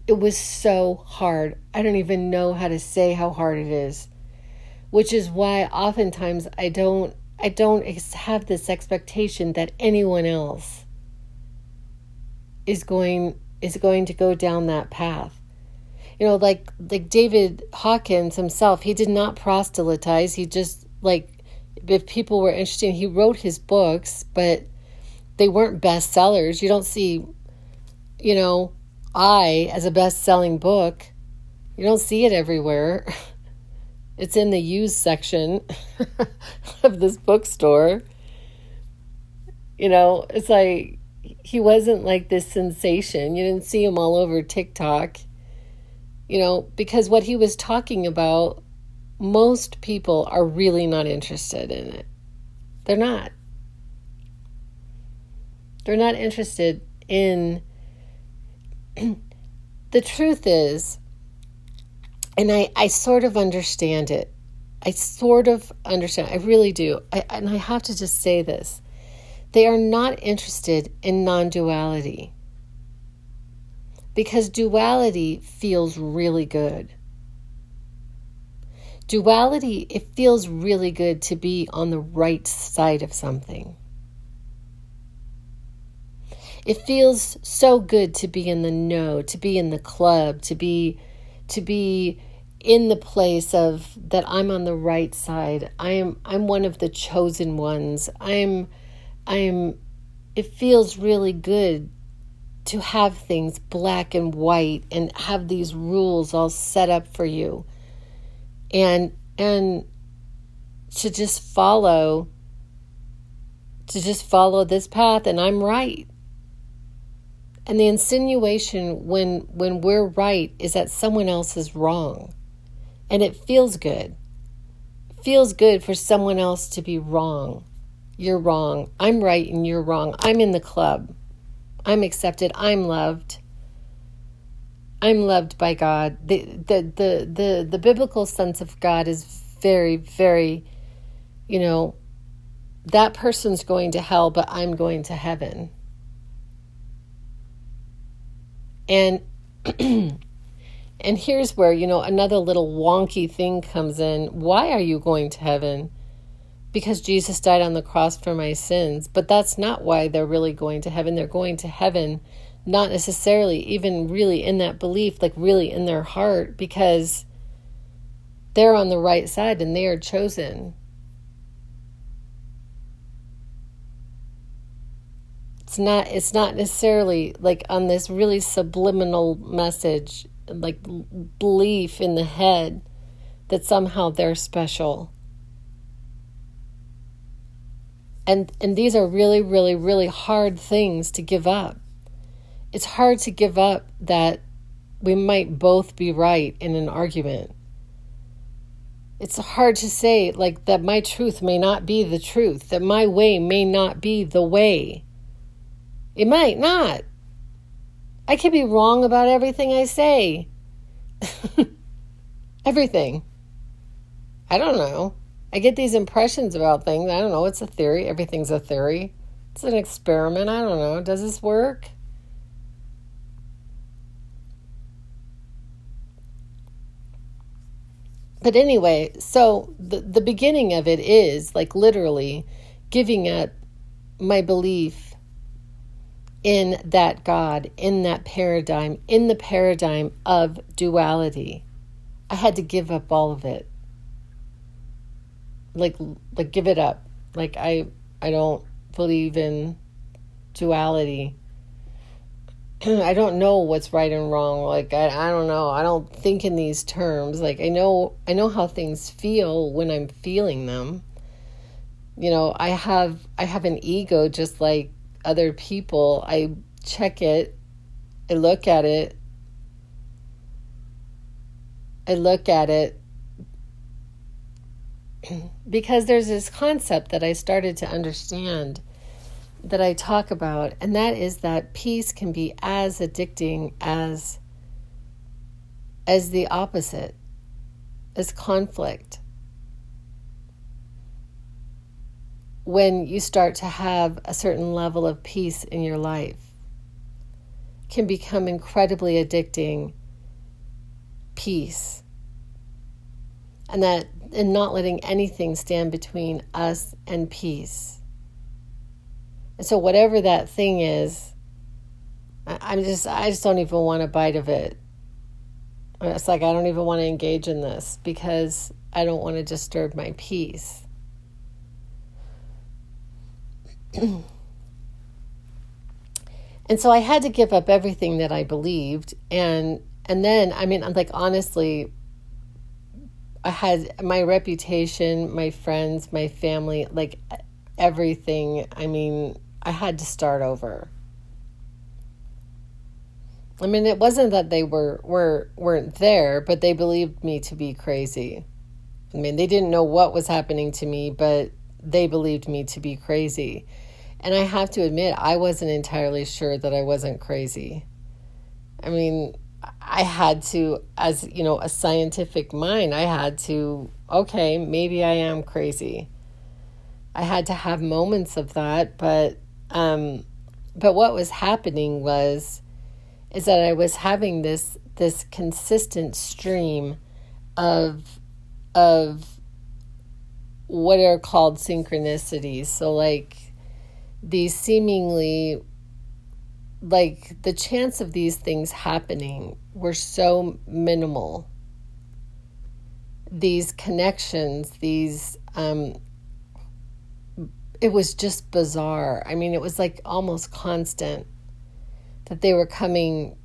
It 0.06 0.18
was 0.18 0.36
so 0.36 1.02
hard. 1.06 1.58
I 1.74 1.82
don't 1.82 1.96
even 1.96 2.30
know 2.30 2.54
how 2.54 2.68
to 2.68 2.78
say 2.78 3.12
how 3.12 3.30
hard 3.30 3.58
it 3.58 3.66
is. 3.66 4.08
Which 4.90 5.12
is 5.12 5.28
why 5.28 5.64
oftentimes 5.64 6.46
I 6.56 6.68
don't 6.68 7.14
I 7.38 7.50
don't 7.50 7.84
have 7.84 8.46
this 8.46 8.70
expectation 8.70 9.52
that 9.54 9.72
anyone 9.78 10.24
else 10.24 10.86
is 12.66 12.82
going 12.82 13.38
is 13.60 13.76
going 13.76 14.06
to 14.06 14.14
go 14.14 14.34
down 14.34 14.66
that 14.66 14.90
path. 14.90 15.40
You 16.20 16.26
know, 16.26 16.36
like 16.36 16.70
like 16.90 17.08
David 17.08 17.64
Hawkins 17.74 18.36
himself, 18.36 18.82
he 18.82 18.94
did 18.94 19.08
not 19.08 19.36
proselytize. 19.36 20.34
He 20.34 20.46
just 20.46 20.86
like 21.02 21.35
if 21.86 22.06
people 22.06 22.40
were 22.40 22.50
interested, 22.50 22.92
he 22.92 23.06
wrote 23.06 23.36
his 23.36 23.58
books, 23.58 24.24
but 24.34 24.64
they 25.36 25.48
weren't 25.48 25.82
bestsellers. 25.82 26.62
You 26.62 26.68
don't 26.68 26.84
see, 26.84 27.24
you 28.20 28.34
know, 28.34 28.72
I 29.14 29.70
as 29.72 29.84
a 29.84 29.90
best 29.90 30.22
selling 30.22 30.58
book. 30.58 31.06
You 31.76 31.84
don't 31.84 32.00
see 32.00 32.24
it 32.24 32.32
everywhere. 32.32 33.06
It's 34.18 34.36
in 34.36 34.50
the 34.50 34.60
used 34.60 34.96
section 34.96 35.60
of 36.82 37.00
this 37.00 37.18
bookstore. 37.18 38.02
You 39.78 39.90
know, 39.90 40.24
it's 40.30 40.48
like 40.48 40.98
he 41.20 41.60
wasn't 41.60 42.04
like 42.04 42.28
this 42.28 42.46
sensation. 42.46 43.36
You 43.36 43.44
didn't 43.44 43.64
see 43.64 43.84
him 43.84 43.98
all 43.98 44.16
over 44.16 44.42
TikTok. 44.42 45.18
You 46.28 46.38
know, 46.40 46.62
because 46.76 47.08
what 47.10 47.24
he 47.24 47.36
was 47.36 47.56
talking 47.56 48.06
about, 48.06 48.62
most 49.18 49.80
people 49.80 50.28
are 50.30 50.44
really 50.44 50.86
not 50.86 51.06
interested 51.06 51.70
in 51.70 51.88
it. 51.88 52.06
They're 52.84 52.96
not. 52.96 53.32
They're 55.84 55.96
not 55.96 56.14
interested 56.14 56.80
in. 57.08 57.62
the 58.96 60.00
truth 60.00 60.46
is, 60.46 60.98
and 62.36 62.50
I, 62.50 62.70
I 62.76 62.88
sort 62.88 63.24
of 63.24 63.36
understand 63.36 64.10
it. 64.10 64.32
I 64.82 64.90
sort 64.90 65.48
of 65.48 65.72
understand. 65.84 66.28
I 66.30 66.36
really 66.44 66.72
do. 66.72 67.00
I, 67.12 67.24
and 67.30 67.48
I 67.48 67.56
have 67.56 67.82
to 67.84 67.96
just 67.96 68.20
say 68.20 68.42
this 68.42 68.80
they 69.52 69.66
are 69.66 69.78
not 69.78 70.22
interested 70.22 70.92
in 71.02 71.24
non 71.24 71.48
duality 71.48 72.34
because 74.14 74.48
duality 74.48 75.38
feels 75.38 75.96
really 75.96 76.46
good. 76.46 76.92
Duality, 79.08 79.86
it 79.88 80.14
feels 80.16 80.48
really 80.48 80.90
good 80.90 81.22
to 81.22 81.36
be 81.36 81.68
on 81.72 81.90
the 81.90 82.00
right 82.00 82.46
side 82.46 83.02
of 83.02 83.12
something. 83.12 83.76
It 86.66 86.82
feels 86.82 87.38
so 87.42 87.78
good 87.78 88.14
to 88.16 88.28
be 88.28 88.48
in 88.48 88.62
the 88.62 88.72
know, 88.72 89.22
to 89.22 89.38
be 89.38 89.56
in 89.56 89.70
the 89.70 89.78
club, 89.78 90.42
to 90.42 90.56
be 90.56 90.98
to 91.48 91.60
be 91.60 92.20
in 92.58 92.88
the 92.88 92.96
place 92.96 93.54
of 93.54 93.96
that 94.10 94.24
I'm 94.26 94.50
on 94.50 94.64
the 94.64 94.74
right 94.74 95.14
side. 95.14 95.70
I 95.78 95.92
am 95.92 96.20
I'm 96.24 96.48
one 96.48 96.64
of 96.64 96.78
the 96.78 96.88
chosen 96.88 97.56
ones. 97.56 98.10
I'm 98.20 98.66
I'm 99.28 99.78
it 100.34 100.52
feels 100.54 100.98
really 100.98 101.32
good 101.32 101.90
to 102.64 102.80
have 102.80 103.16
things 103.16 103.60
black 103.60 104.16
and 104.16 104.34
white 104.34 104.82
and 104.90 105.16
have 105.16 105.46
these 105.46 105.72
rules 105.72 106.34
all 106.34 106.50
set 106.50 106.90
up 106.90 107.06
for 107.06 107.24
you. 107.24 107.64
And 108.76 109.16
and 109.38 109.84
to 110.96 111.10
just 111.10 111.42
follow 111.54 112.28
to 113.88 114.02
just 114.02 114.28
follow 114.28 114.64
this 114.64 114.86
path 114.86 115.26
and 115.26 115.40
I'm 115.40 115.62
right. 115.62 116.06
And 117.66 117.80
the 117.80 117.86
insinuation 117.86 119.06
when 119.06 119.40
when 119.52 119.80
we're 119.80 120.06
right 120.06 120.52
is 120.58 120.74
that 120.74 120.90
someone 120.90 121.28
else 121.28 121.56
is 121.56 121.74
wrong. 121.74 122.34
And 123.08 123.22
it 123.22 123.36
feels 123.36 123.76
good. 123.76 124.16
Feels 125.22 125.52
good 125.54 125.82
for 125.82 125.94
someone 125.94 126.38
else 126.38 126.68
to 126.70 126.82
be 126.82 126.98
wrong 126.98 127.64
you're 128.16 128.38
wrong. 128.38 128.90
I'm 128.98 129.22
right 129.22 129.46
and 129.46 129.66
you're 129.66 129.82
wrong. 129.82 130.14
I'm 130.20 130.40
in 130.40 130.52
the 130.52 130.60
club. 130.60 131.14
I'm 131.84 132.02
accepted. 132.02 132.50
I'm 132.54 132.88
loved. 132.88 133.38
I'm 135.06 135.20
loved 135.20 135.56
by 135.56 135.74
God. 135.74 136.18
The, 136.26 136.42
the, 136.44 136.82
the, 136.82 137.30
the, 137.32 137.68
the 137.70 137.78
biblical 137.78 138.26
sense 138.26 138.60
of 138.60 138.80
God 138.80 139.06
is 139.06 139.24
very, 139.60 139.98
very, 139.98 140.64
you 141.48 141.60
know, 141.60 141.94
that 142.86 143.14
person's 143.14 143.62
going 143.62 143.92
to 143.92 144.00
hell, 144.00 144.30
but 144.30 144.46
I'm 144.48 144.74
going 144.74 145.04
to 145.04 145.14
heaven. 145.14 145.70
And 148.88 149.22
and 149.78 150.18
here's 151.00 151.56
where, 151.56 151.72
you 151.72 151.86
know, 151.86 152.00
another 152.00 152.38
little 152.38 152.74
wonky 152.76 153.30
thing 153.30 153.62
comes 153.62 154.00
in. 154.00 154.26
Why 154.26 154.72
are 154.72 154.80
you 154.80 154.98
going 154.98 155.30
to 155.30 155.40
heaven? 155.40 155.90
because 156.76 157.00
Jesus 157.00 157.40
died 157.40 157.62
on 157.62 157.72
the 157.72 157.80
cross 157.80 158.18
for 158.18 158.34
my 158.34 158.52
sins. 158.52 159.08
But 159.08 159.28
that's 159.28 159.56
not 159.56 159.80
why 159.80 160.08
they're 160.08 160.26
really 160.26 160.52
going 160.52 160.82
to 160.82 160.90
heaven. 160.90 161.14
They're 161.14 161.26
going 161.26 161.56
to 161.58 161.68
heaven, 161.68 162.20
not 162.66 162.90
necessarily 162.90 163.60
even 163.60 164.08
really 164.08 164.42
in 164.44 164.58
that 164.58 164.78
belief, 164.78 165.22
like 165.22 165.32
really 165.36 165.70
in 165.70 165.86
their 165.86 166.02
heart, 166.02 166.56
because 166.56 167.24
they're 168.54 168.74
on 168.74 168.88
the 168.88 168.98
right 168.98 169.28
side 169.28 169.62
and 169.62 169.74
they 169.76 169.86
are 169.86 169.98
chosen. 169.98 170.74
It's 175.60 175.78
not 175.78 176.08
it's 176.08 176.32
not 176.34 176.56
necessarily 176.56 177.34
like 177.38 177.64
on 177.68 177.88
this 177.88 178.08
really 178.10 178.40
subliminal 178.40 179.36
message, 179.36 180.26
like 180.48 180.80
belief 181.38 182.00
in 182.00 182.14
the 182.14 182.24
head 182.24 182.82
that 183.48 183.64
somehow 183.64 184.10
they're 184.10 184.34
special 184.34 185.12
And 188.26 188.50
and 188.60 188.76
these 188.76 188.96
are 188.96 189.06
really 189.06 189.40
really 189.40 189.74
really 189.76 190.08
hard 190.08 190.58
things 190.58 191.10
to 191.12 191.22
give 191.22 191.46
up. 191.46 191.78
It's 192.76 192.84
hard 192.84 193.20
to 193.20 193.30
give 193.30 193.56
up 193.56 193.88
that 194.02 194.42
we 195.00 195.14
might 195.14 195.58
both 195.58 195.96
be 195.96 196.12
right 196.12 196.54
in 196.60 196.76
an 196.76 196.90
argument. 196.90 197.52
It's 199.18 199.38
hard 199.38 199.76
to 199.76 199.88
say 199.88 200.30
like 200.32 200.66
that 200.66 200.82
my 200.82 201.00
truth 201.00 201.40
may 201.40 201.56
not 201.56 201.86
be 201.86 202.04
the 202.04 202.18
truth, 202.18 202.68
that 202.68 202.82
my 202.82 203.06
way 203.06 203.38
may 203.38 203.64
not 203.64 204.02
be 204.02 204.24
the 204.24 204.42
way. 204.42 205.06
It 206.14 206.28
might 206.28 206.58
not. 206.58 207.00
I 208.28 208.36
could 208.36 208.52
be 208.52 208.64
wrong 208.64 209.04
about 209.04 209.28
everything 209.28 209.72
I 209.72 209.86
say. 209.86 210.46
everything. 212.66 213.22
I 214.50 214.58
don't 214.58 214.76
know. 214.76 215.14
I 215.50 215.60
get 215.60 215.76
these 215.76 215.94
impressions 215.94 216.54
about 216.54 216.84
things. 216.84 217.10
I 217.10 217.20
don't 217.22 217.30
know. 217.30 217.46
It's 217.46 217.62
a 217.62 217.66
theory. 217.66 218.06
Everything's 218.06 218.50
a 218.50 218.60
theory. 218.60 219.14
It's 219.52 219.64
an 219.64 219.72
experiment. 219.72 220.50
I 220.50 220.60
don't 220.60 220.78
know. 220.78 221.00
Does 221.00 221.22
this 221.22 221.42
work? 221.42 221.88
But 228.46 228.54
anyway, 228.54 229.10
so 229.18 229.74
the, 229.76 229.98
the 229.98 230.20
beginning 230.20 230.72
of 230.72 230.86
it 230.86 231.00
is 231.00 231.52
like 231.56 231.74
literally 231.74 232.46
giving 232.90 233.26
up 233.26 233.50
my 234.20 234.40
belief 234.40 235.16
in 236.44 236.80
that 236.84 237.24
God, 237.24 237.72
in 237.76 238.04
that 238.04 238.24
paradigm, 238.24 238.98
in 239.08 239.26
the 239.26 239.34
paradigm 239.34 240.12
of 240.24 240.60
duality. 240.76 241.64
I 242.30 242.36
had 242.36 242.54
to 242.54 242.62
give 242.62 242.92
up 242.92 243.10
all 243.10 243.32
of 243.32 243.44
it 243.44 243.68
like 245.74 245.96
like 246.36 246.52
give 246.52 246.68
it 246.68 246.78
up. 246.78 247.04
Like 247.34 247.56
I 247.56 247.88
I 248.22 248.30
don't 248.30 248.64
believe 248.94 249.36
in 249.36 249.76
duality. 250.54 251.34
I 253.02 253.14
don't 253.14 253.38
know 253.40 253.58
what's 253.58 253.92
right 253.92 254.12
and 254.12 254.30
wrong. 254.30 254.64
Like 254.64 254.92
I, 254.92 255.08
I 255.08 255.30
don't 255.30 255.48
know. 255.48 255.68
I 255.68 255.82
don't 255.82 256.08
think 256.14 256.44
in 256.44 256.54
these 256.54 256.84
terms. 256.84 257.40
Like 257.40 257.60
I 257.60 257.68
know 257.68 258.16
I 258.28 258.32
know 258.32 258.48
how 258.48 258.68
things 258.68 259.10
feel 259.10 259.72
when 259.72 259.90
I'm 259.90 260.06
feeling 260.06 260.66
them. 260.66 261.02
You 262.16 262.30
know, 262.30 262.54
I 262.54 262.68
have 262.68 263.18
I 263.38 263.44
have 263.44 263.64
an 263.64 263.84
ego 263.84 264.28
just 264.28 264.60
like 264.60 264.92
other 265.24 265.52
people. 265.52 266.24
I 266.28 266.52
check 266.84 267.22
it. 267.22 267.58
I 268.30 268.34
look 268.34 268.68
at 268.68 268.84
it. 268.84 269.16
I 272.06 272.14
look 272.14 272.48
at 272.48 272.70
it 272.70 273.00
because 275.68 276.06
there's 276.06 276.28
this 276.28 276.48
concept 276.48 277.10
that 277.10 277.24
I 277.24 277.32
started 277.32 277.78
to 277.78 277.88
understand 277.88 278.80
that 279.66 279.80
I 279.80 279.94
talk 279.94 280.30
about, 280.30 280.74
and 280.80 280.94
that 280.94 281.16
is 281.16 281.38
that 281.38 281.74
peace 281.74 282.12
can 282.12 282.32
be 282.32 282.54
as 282.62 283.00
addicting 283.00 283.74
as 283.80 284.38
as 286.06 286.30
the 286.30 286.46
opposite, 286.46 287.16
as 288.14 288.30
conflict. 288.30 289.18
When 292.62 293.06
you 293.06 293.18
start 293.18 293.56
to 293.56 293.66
have 293.66 294.20
a 294.24 294.32
certain 294.32 294.72
level 294.72 295.04
of 295.04 295.22
peace 295.24 295.64
in 295.64 295.82
your 295.82 295.98
life, 295.98 296.52
can 297.88 298.06
become 298.06 298.46
incredibly 298.46 299.24
addicting 299.24 299.94
peace. 301.34 302.04
And 303.68 303.82
that 303.82 304.06
and 304.32 304.52
not 304.52 304.72
letting 304.72 305.04
anything 305.04 305.56
stand 305.56 305.90
between 305.90 306.42
us 306.54 306.94
and 307.06 307.28
peace. 307.28 307.95
And 309.58 309.66
so 309.66 309.78
whatever 309.78 310.20
that 310.20 310.48
thing 310.48 310.80
is, 310.80 311.32
I, 312.46 312.74
am 312.74 312.84
just 312.84 313.06
I 313.06 313.30
just 313.30 313.42
don't 313.42 313.58
even 313.58 313.78
want 313.78 314.02
a 314.02 314.06
bite 314.06 314.36
of 314.36 314.48
it. 314.48 314.78
Uh, 316.00 316.08
it's 316.08 316.28
like 316.28 316.42
I 316.42 316.52
don't 316.52 316.66
even 316.66 316.84
want 316.84 317.00
to 317.00 317.06
engage 317.06 317.48
in 317.48 317.60
this 317.60 317.98
because 318.04 318.72
I 318.92 319.04
don't 319.04 319.22
want 319.22 319.36
to 319.36 319.42
disturb 319.42 319.94
my 319.94 320.14
peace. 320.16 320.82
and 323.94 324.22
so 326.78 326.90
I 326.90 326.98
had 326.98 327.22
to 327.22 327.30
give 327.30 327.52
up 327.52 327.70
everything 327.70 328.18
that 328.18 328.30
I 328.30 328.44
believed 328.44 329.14
and 329.30 329.80
and 330.04 330.22
then 330.24 330.52
I 330.52 330.66
mean 330.66 330.84
I'm 330.84 330.92
like 330.92 331.10
honestly 331.14 331.92
I 333.46 333.50
had 333.50 334.02
my 334.02 334.22
reputation, 334.22 335.32
my 335.32 335.50
friends, 335.50 336.12
my 336.12 336.26
family, 336.26 336.88
like 336.90 337.20
everything. 337.78 338.66
I 338.76 338.88
mean, 338.88 339.36
I 339.66 339.72
had 339.72 339.98
to 339.98 340.06
start 340.06 340.42
over. 340.42 340.88
I 343.60 343.66
mean, 343.66 343.84
it 343.84 343.98
wasn't 343.98 344.30
that 344.30 344.48
they 344.48 344.62
were 344.62 345.00
were 345.02 345.50
weren't 345.56 345.96
there, 345.96 346.40
but 346.40 346.60
they 346.60 346.72
believed 346.72 347.24
me 347.24 347.40
to 347.40 347.56
be 347.56 347.74
crazy. 347.74 348.44
I 349.12 349.16
mean, 349.16 349.34
they 349.34 349.48
didn't 349.48 349.70
know 349.70 349.82
what 349.82 350.14
was 350.14 350.28
happening 350.28 350.70
to 350.72 350.86
me, 350.86 351.10
but 351.10 351.50
they 351.82 352.06
believed 352.06 352.46
me 352.46 352.62
to 352.64 352.80
be 352.80 352.94
crazy. 352.94 353.66
And 354.20 354.34
I 354.34 354.44
have 354.44 354.70
to 354.70 354.82
admit, 354.82 355.16
I 355.18 355.36
wasn't 355.36 355.72
entirely 355.72 356.24
sure 356.24 356.56
that 356.56 356.72
I 356.72 356.82
wasn't 356.82 357.20
crazy. 357.20 357.84
I 358.84 358.90
mean, 358.90 359.34
I 359.82 360.04
had 360.04 360.42
to, 360.44 360.84
as 360.96 361.28
you 361.28 361.42
know, 361.42 361.58
a 361.58 361.68
scientific 361.68 362.52
mind, 362.52 362.94
I 362.94 363.00
had 363.00 363.38
to, 363.38 363.90
okay, 364.10 364.58
maybe 364.58 365.02
I 365.02 365.12
am 365.12 365.42
crazy. 365.42 366.08
I 367.16 367.22
had 367.22 367.46
to 367.46 367.54
have 367.54 367.82
moments 367.82 368.36
of 368.36 368.54
that, 368.54 368.96
but 368.96 369.38
um, 369.70 370.24
but 370.74 370.94
what 370.94 371.14
was 371.14 371.30
happening 371.30 372.02
was 372.02 372.62
is 373.34 373.46
that 373.46 373.62
I 373.62 373.72
was 373.72 373.96
having 373.96 374.42
this 374.42 374.78
this 374.96 375.24
consistent 375.30 376.16
stream 376.16 376.96
of 377.56 378.20
of 378.74 379.26
what 380.66 380.98
are 380.98 381.18
called 381.18 381.58
synchronicities. 381.58 382.66
So 382.66 382.94
like 382.94 383.36
these 384.22 384.54
seemingly 384.54 385.62
like 386.82 387.42
the 387.42 387.52
chance 387.52 388.00
of 388.00 388.12
these 388.12 388.36
things 388.36 388.70
happening 388.70 389.56
were 389.74 389.94
so 389.94 390.58
minimal. 390.66 391.48
These 393.30 393.72
connections, 393.72 394.70
these 394.80 395.36
um 395.54 395.94
it 397.80 397.92
was 397.92 398.14
just 398.14 398.50
bizarre. 398.50 399.22
I 399.26 399.34
mean, 399.34 399.54
it 399.54 399.60
was 399.60 399.78
like 399.78 400.00
almost 400.04 400.50
constant 400.50 401.26
that 402.26 402.40
they 402.40 402.52
were 402.54 402.66
coming 402.66 403.36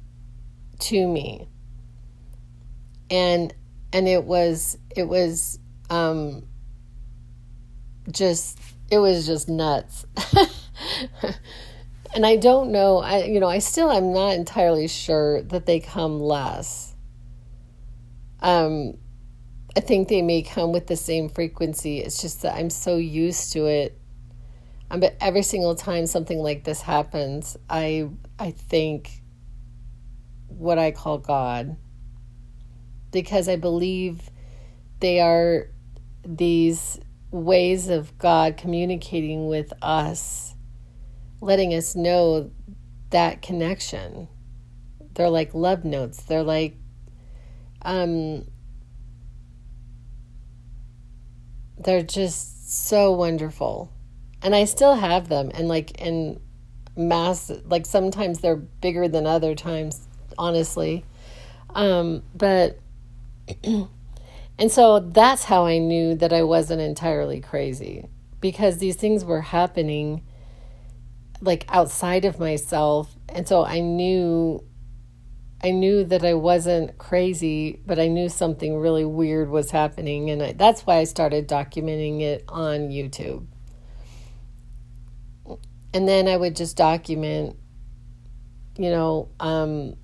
to 0.79 1.07
me. 1.07 1.47
And 3.09 3.53
and 3.93 4.07
it 4.07 4.23
was 4.23 4.77
it 4.95 5.07
was 5.07 5.59
um 5.89 6.47
just 8.11 8.59
it 8.89 8.99
was 8.99 9.25
just 9.25 9.49
nuts. 9.49 10.05
and 12.15 12.25
I 12.25 12.37
don't 12.37 12.71
know, 12.71 12.99
I 12.99 13.25
you 13.25 13.39
know, 13.39 13.49
I 13.49 13.59
still 13.59 13.91
am 13.91 14.13
not 14.13 14.33
entirely 14.33 14.87
sure 14.87 15.41
that 15.43 15.65
they 15.65 15.79
come 15.79 16.19
less. 16.19 16.95
Um 18.39 18.97
I 19.75 19.79
think 19.79 20.09
they 20.09 20.21
may 20.21 20.41
come 20.41 20.73
with 20.73 20.87
the 20.87 20.97
same 20.97 21.29
frequency. 21.29 21.99
It's 21.99 22.21
just 22.21 22.41
that 22.41 22.55
I'm 22.55 22.69
so 22.69 22.97
used 22.97 23.53
to 23.53 23.67
it. 23.67 24.00
Um, 24.91 24.99
but 24.99 25.15
every 25.21 25.41
single 25.41 25.73
time 25.73 26.05
something 26.05 26.39
like 26.39 26.65
this 26.65 26.81
happens, 26.81 27.55
I 27.69 28.09
I 28.37 28.51
think 28.51 29.23
what 30.49 30.77
I 30.77 30.91
call 30.91 31.17
God 31.17 31.77
because 33.11 33.47
I 33.47 33.55
believe 33.55 34.29
they 34.99 35.21
are 35.21 35.67
these 36.25 36.99
ways 37.31 37.87
of 37.87 38.17
God 38.17 38.57
communicating 38.57 39.47
with 39.47 39.71
us, 39.81 40.55
letting 41.39 41.73
us 41.73 41.95
know 41.95 42.51
that 43.11 43.41
connection. 43.41 44.27
They're 45.13 45.29
like 45.29 45.53
love 45.53 45.85
notes. 45.85 46.21
They're 46.23 46.43
like, 46.43 46.75
um, 47.81 48.45
they're 51.77 52.03
just 52.03 52.89
so 52.89 53.13
wonderful. 53.13 53.91
And 54.43 54.55
I 54.55 54.65
still 54.65 54.95
have 54.95 55.29
them. 55.29 55.51
And 55.53 55.67
like 55.67 55.99
in 55.99 56.39
mass, 56.95 57.51
like 57.65 57.85
sometimes 57.85 58.39
they're 58.39 58.55
bigger 58.55 59.07
than 59.07 59.25
other 59.25 59.55
times, 59.55 60.07
honestly. 60.37 61.05
Um, 61.75 62.23
but 62.35 62.79
and 63.63 64.71
so 64.71 64.99
that's 64.99 65.45
how 65.45 65.65
I 65.65 65.77
knew 65.77 66.15
that 66.15 66.33
I 66.33 66.43
wasn't 66.43 66.81
entirely 66.81 67.39
crazy 67.39 68.07
because 68.39 68.79
these 68.79 68.95
things 68.95 69.23
were 69.23 69.41
happening 69.41 70.23
like 71.41 71.65
outside 71.69 72.25
of 72.25 72.39
myself. 72.39 73.15
And 73.29 73.47
so 73.47 73.65
I 73.65 73.79
knew 73.79 74.63
I 75.63 75.69
knew 75.69 76.03
that 76.05 76.25
I 76.25 76.33
wasn't 76.33 76.97
crazy, 76.97 77.81
but 77.85 77.99
I 77.99 78.07
knew 78.07 78.29
something 78.29 78.77
really 78.77 79.05
weird 79.05 79.49
was 79.49 79.69
happening 79.69 80.31
and 80.31 80.41
I, 80.41 80.51
that's 80.53 80.87
why 80.87 80.97
I 80.97 81.03
started 81.03 81.47
documenting 81.47 82.21
it 82.21 82.43
on 82.47 82.89
YouTube. 82.89 83.45
And 85.93 86.07
then 86.07 86.27
I 86.27 86.37
would 86.37 86.55
just 86.55 86.77
document 86.77 87.57
you 88.77 88.89
know, 88.89 89.29
um, 89.39 89.95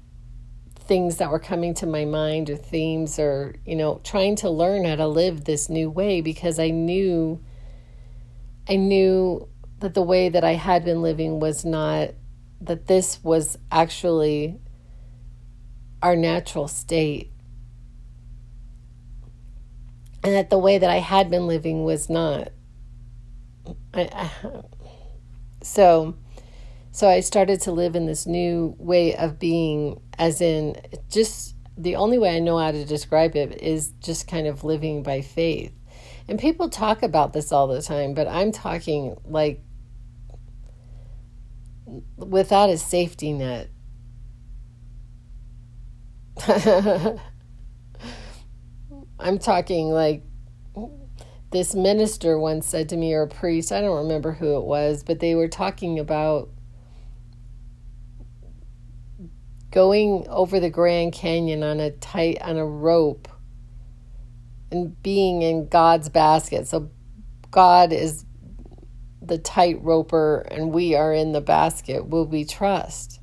things 0.75 1.17
that 1.17 1.31
were 1.31 1.39
coming 1.39 1.73
to 1.75 1.85
my 1.85 2.05
mind 2.05 2.49
or 2.49 2.55
themes 2.55 3.19
or, 3.19 3.55
you 3.65 3.75
know, 3.75 3.99
trying 4.03 4.35
to 4.37 4.49
learn 4.49 4.85
how 4.85 4.95
to 4.95 5.07
live 5.07 5.45
this 5.45 5.69
new 5.69 5.89
way 5.89 6.21
because 6.21 6.59
I 6.59 6.69
knew 6.69 7.43
I 8.69 8.75
knew 8.75 9.47
that 9.79 9.93
the 9.93 10.01
way 10.01 10.29
that 10.29 10.43
I 10.43 10.53
had 10.53 10.83
been 10.83 11.01
living 11.01 11.39
was 11.39 11.63
not 11.63 12.09
that 12.61 12.87
this 12.87 13.23
was 13.23 13.57
actually 13.71 14.59
our 16.01 16.15
natural 16.15 16.67
state. 16.67 17.31
And 20.23 20.33
that 20.33 20.49
the 20.49 20.57
way 20.57 20.77
that 20.77 20.89
I 20.89 20.97
had 20.97 21.29
been 21.29 21.47
living 21.47 21.83
was 21.83 22.09
not. 22.09 22.49
I, 23.93 24.09
I, 24.11 24.31
so 25.67 26.15
so 26.97 27.07
I 27.07 27.19
started 27.19 27.61
to 27.61 27.71
live 27.71 27.95
in 27.95 28.07
this 28.07 28.25
new 28.25 28.75
way 28.79 29.15
of 29.15 29.37
being, 29.37 30.01
as 30.17 30.41
in 30.41 30.75
just 31.11 31.55
the 31.77 31.95
only 31.95 32.17
way 32.17 32.35
I 32.35 32.39
know 32.39 32.57
how 32.57 32.71
to 32.71 32.85
describe 32.85 33.35
it 33.35 33.61
is 33.61 33.89
just 33.99 34.27
kind 34.27 34.47
of 34.47 34.63
living 34.63 35.03
by 35.03 35.21
faith. 35.21 35.71
And 36.27 36.39
people 36.39 36.69
talk 36.69 37.03
about 37.03 37.33
this 37.33 37.51
all 37.51 37.67
the 37.67 37.83
time, 37.83 38.15
but 38.15 38.27
I'm 38.27 38.51
talking 38.51 39.15
like 39.25 39.61
without 42.15 42.71
a 42.71 42.77
safety 42.79 43.31
net. 43.31 43.69
I'm 49.19 49.37
talking 49.37 49.91
like 49.91 50.23
this 51.51 51.73
minister 51.73 52.37
once 52.37 52.65
said 52.67 52.89
to 52.89 52.97
me, 52.97 53.13
or 53.13 53.23
a 53.23 53.27
priest, 53.27 53.71
I 53.71 53.81
don't 53.81 54.03
remember 54.03 54.33
who 54.33 54.57
it 54.57 54.65
was, 54.65 55.03
but 55.03 55.19
they 55.19 55.35
were 55.35 55.47
talking 55.47 55.99
about 55.99 56.49
going 59.71 60.25
over 60.29 60.59
the 60.59 60.69
Grand 60.69 61.13
Canyon 61.13 61.63
on 61.63 61.79
a 61.79 61.91
tight 61.91 62.37
on 62.41 62.57
a 62.57 62.65
rope 62.65 63.27
and 64.71 65.01
being 65.01 65.41
in 65.41 65.67
God's 65.67 66.09
basket. 66.09 66.67
So 66.67 66.89
God 67.51 67.93
is 67.93 68.25
the 69.21 69.37
tight 69.37 69.81
roper 69.81 70.39
and 70.51 70.71
we 70.71 70.95
are 70.95 71.13
in 71.13 71.31
the 71.31 71.41
basket. 71.41 72.07
Will 72.07 72.25
we 72.25 72.45
trust? 72.45 73.19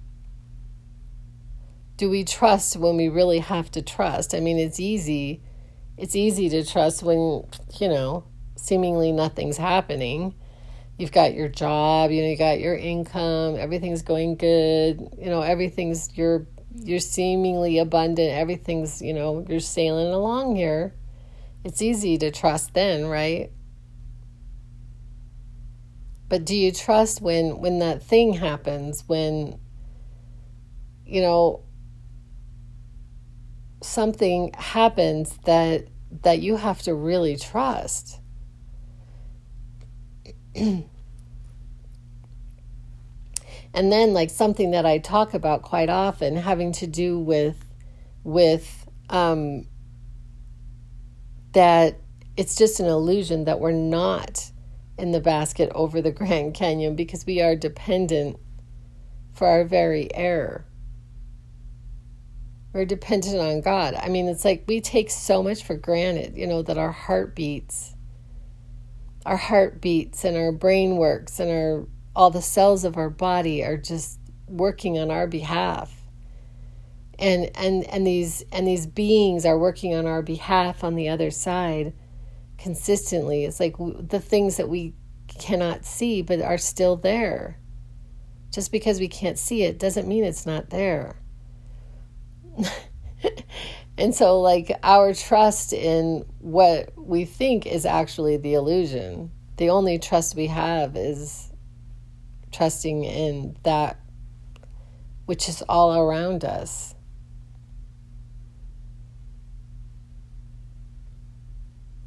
Do 1.96 2.10
we 2.10 2.24
trust 2.24 2.76
when 2.76 2.96
we 2.96 3.08
really 3.08 3.38
have 3.38 3.70
to 3.72 3.82
trust? 3.82 4.34
I 4.34 4.40
mean, 4.40 4.58
it's 4.58 4.80
easy. 4.80 5.42
It's 5.96 6.16
easy 6.16 6.48
to 6.48 6.64
trust 6.64 7.02
when, 7.02 7.44
you 7.80 7.88
know, 7.88 8.24
seemingly 8.56 9.12
nothing's 9.12 9.56
happening 9.56 10.34
you've 10.98 11.12
got 11.12 11.34
your 11.34 11.48
job, 11.48 12.10
you 12.10 12.22
know, 12.22 12.28
you 12.28 12.36
got 12.36 12.60
your 12.60 12.76
income, 12.76 13.56
everything's 13.56 14.02
going 14.02 14.36
good, 14.36 15.00
you 15.18 15.30
know, 15.30 15.42
everything's 15.42 16.16
you're 16.16 16.46
you're 16.76 16.98
seemingly 16.98 17.78
abundant, 17.78 18.32
everything's, 18.32 19.00
you 19.00 19.14
know, 19.14 19.44
you're 19.48 19.60
sailing 19.60 20.12
along 20.12 20.56
here. 20.56 20.94
It's 21.62 21.80
easy 21.80 22.18
to 22.18 22.30
trust 22.30 22.74
then, 22.74 23.06
right? 23.06 23.50
But 26.28 26.44
do 26.44 26.56
you 26.56 26.72
trust 26.72 27.20
when 27.20 27.60
when 27.60 27.78
that 27.80 28.02
thing 28.02 28.34
happens, 28.34 29.04
when 29.06 29.58
you 31.04 31.20
know 31.20 31.63
something 33.84 34.52
happens 34.56 35.38
that 35.44 35.88
that 36.22 36.40
you 36.40 36.56
have 36.56 36.80
to 36.82 36.94
really 36.94 37.36
trust? 37.36 38.20
and 40.54 40.84
then 43.74 44.12
like 44.14 44.30
something 44.30 44.70
that 44.70 44.86
I 44.86 44.98
talk 44.98 45.34
about 45.34 45.62
quite 45.62 45.90
often 45.90 46.36
having 46.36 46.72
to 46.72 46.86
do 46.86 47.18
with 47.18 47.56
with 48.22 48.88
um 49.10 49.66
that 51.52 52.00
it's 52.36 52.56
just 52.56 52.80
an 52.80 52.86
illusion 52.86 53.44
that 53.44 53.60
we're 53.60 53.72
not 53.72 54.50
in 54.98 55.12
the 55.12 55.20
basket 55.20 55.70
over 55.74 56.00
the 56.00 56.10
Grand 56.18 56.54
Canyon 56.54 56.96
because 56.96 57.26
we 57.26 57.40
are 57.40 57.56
dependent 57.56 58.38
for 59.32 59.46
our 59.48 59.64
very 59.64 60.14
air. 60.14 60.64
We're 62.74 62.84
dependent 62.84 63.38
on 63.38 63.60
God. 63.60 63.94
I 63.94 64.08
mean, 64.08 64.26
it's 64.26 64.44
like 64.44 64.64
we 64.66 64.80
take 64.80 65.08
so 65.08 65.42
much 65.42 65.62
for 65.62 65.76
granted, 65.76 66.36
you 66.36 66.46
know, 66.46 66.60
that 66.62 66.76
our 66.76 66.90
heart 66.90 67.36
beats, 67.36 67.94
our 69.24 69.36
heart 69.36 69.80
beats, 69.80 70.24
and 70.24 70.36
our 70.36 70.50
brain 70.50 70.96
works, 70.96 71.38
and 71.38 71.50
our 71.50 71.86
all 72.16 72.30
the 72.30 72.42
cells 72.42 72.84
of 72.84 72.96
our 72.96 73.10
body 73.10 73.64
are 73.64 73.76
just 73.76 74.18
working 74.48 74.98
on 74.98 75.10
our 75.12 75.28
behalf. 75.28 75.92
And 77.16 77.48
and 77.54 77.84
and 77.84 78.04
these 78.04 78.42
and 78.50 78.66
these 78.66 78.88
beings 78.88 79.46
are 79.46 79.58
working 79.58 79.94
on 79.94 80.06
our 80.06 80.20
behalf 80.20 80.82
on 80.82 80.96
the 80.96 81.08
other 81.08 81.30
side 81.30 81.92
consistently. 82.58 83.44
It's 83.44 83.60
like 83.60 83.76
the 83.78 84.20
things 84.20 84.56
that 84.56 84.68
we 84.68 84.94
cannot 85.28 85.84
see 85.84 86.22
but 86.22 86.40
are 86.40 86.58
still 86.58 86.96
there. 86.96 87.60
Just 88.50 88.72
because 88.72 88.98
we 88.98 89.08
can't 89.08 89.38
see 89.38 89.62
it 89.62 89.78
doesn't 89.78 90.08
mean 90.08 90.24
it's 90.24 90.46
not 90.46 90.70
there. 90.70 91.20
and 93.98 94.14
so, 94.14 94.40
like, 94.40 94.76
our 94.82 95.14
trust 95.14 95.72
in 95.72 96.24
what 96.38 96.92
we 96.96 97.24
think 97.24 97.66
is 97.66 97.86
actually 97.86 98.36
the 98.36 98.54
illusion, 98.54 99.30
the 99.56 99.70
only 99.70 99.98
trust 99.98 100.34
we 100.36 100.46
have 100.48 100.96
is 100.96 101.52
trusting 102.52 103.04
in 103.04 103.56
that 103.64 103.98
which 105.26 105.48
is 105.48 105.62
all 105.68 105.94
around 105.94 106.44
us. 106.44 106.94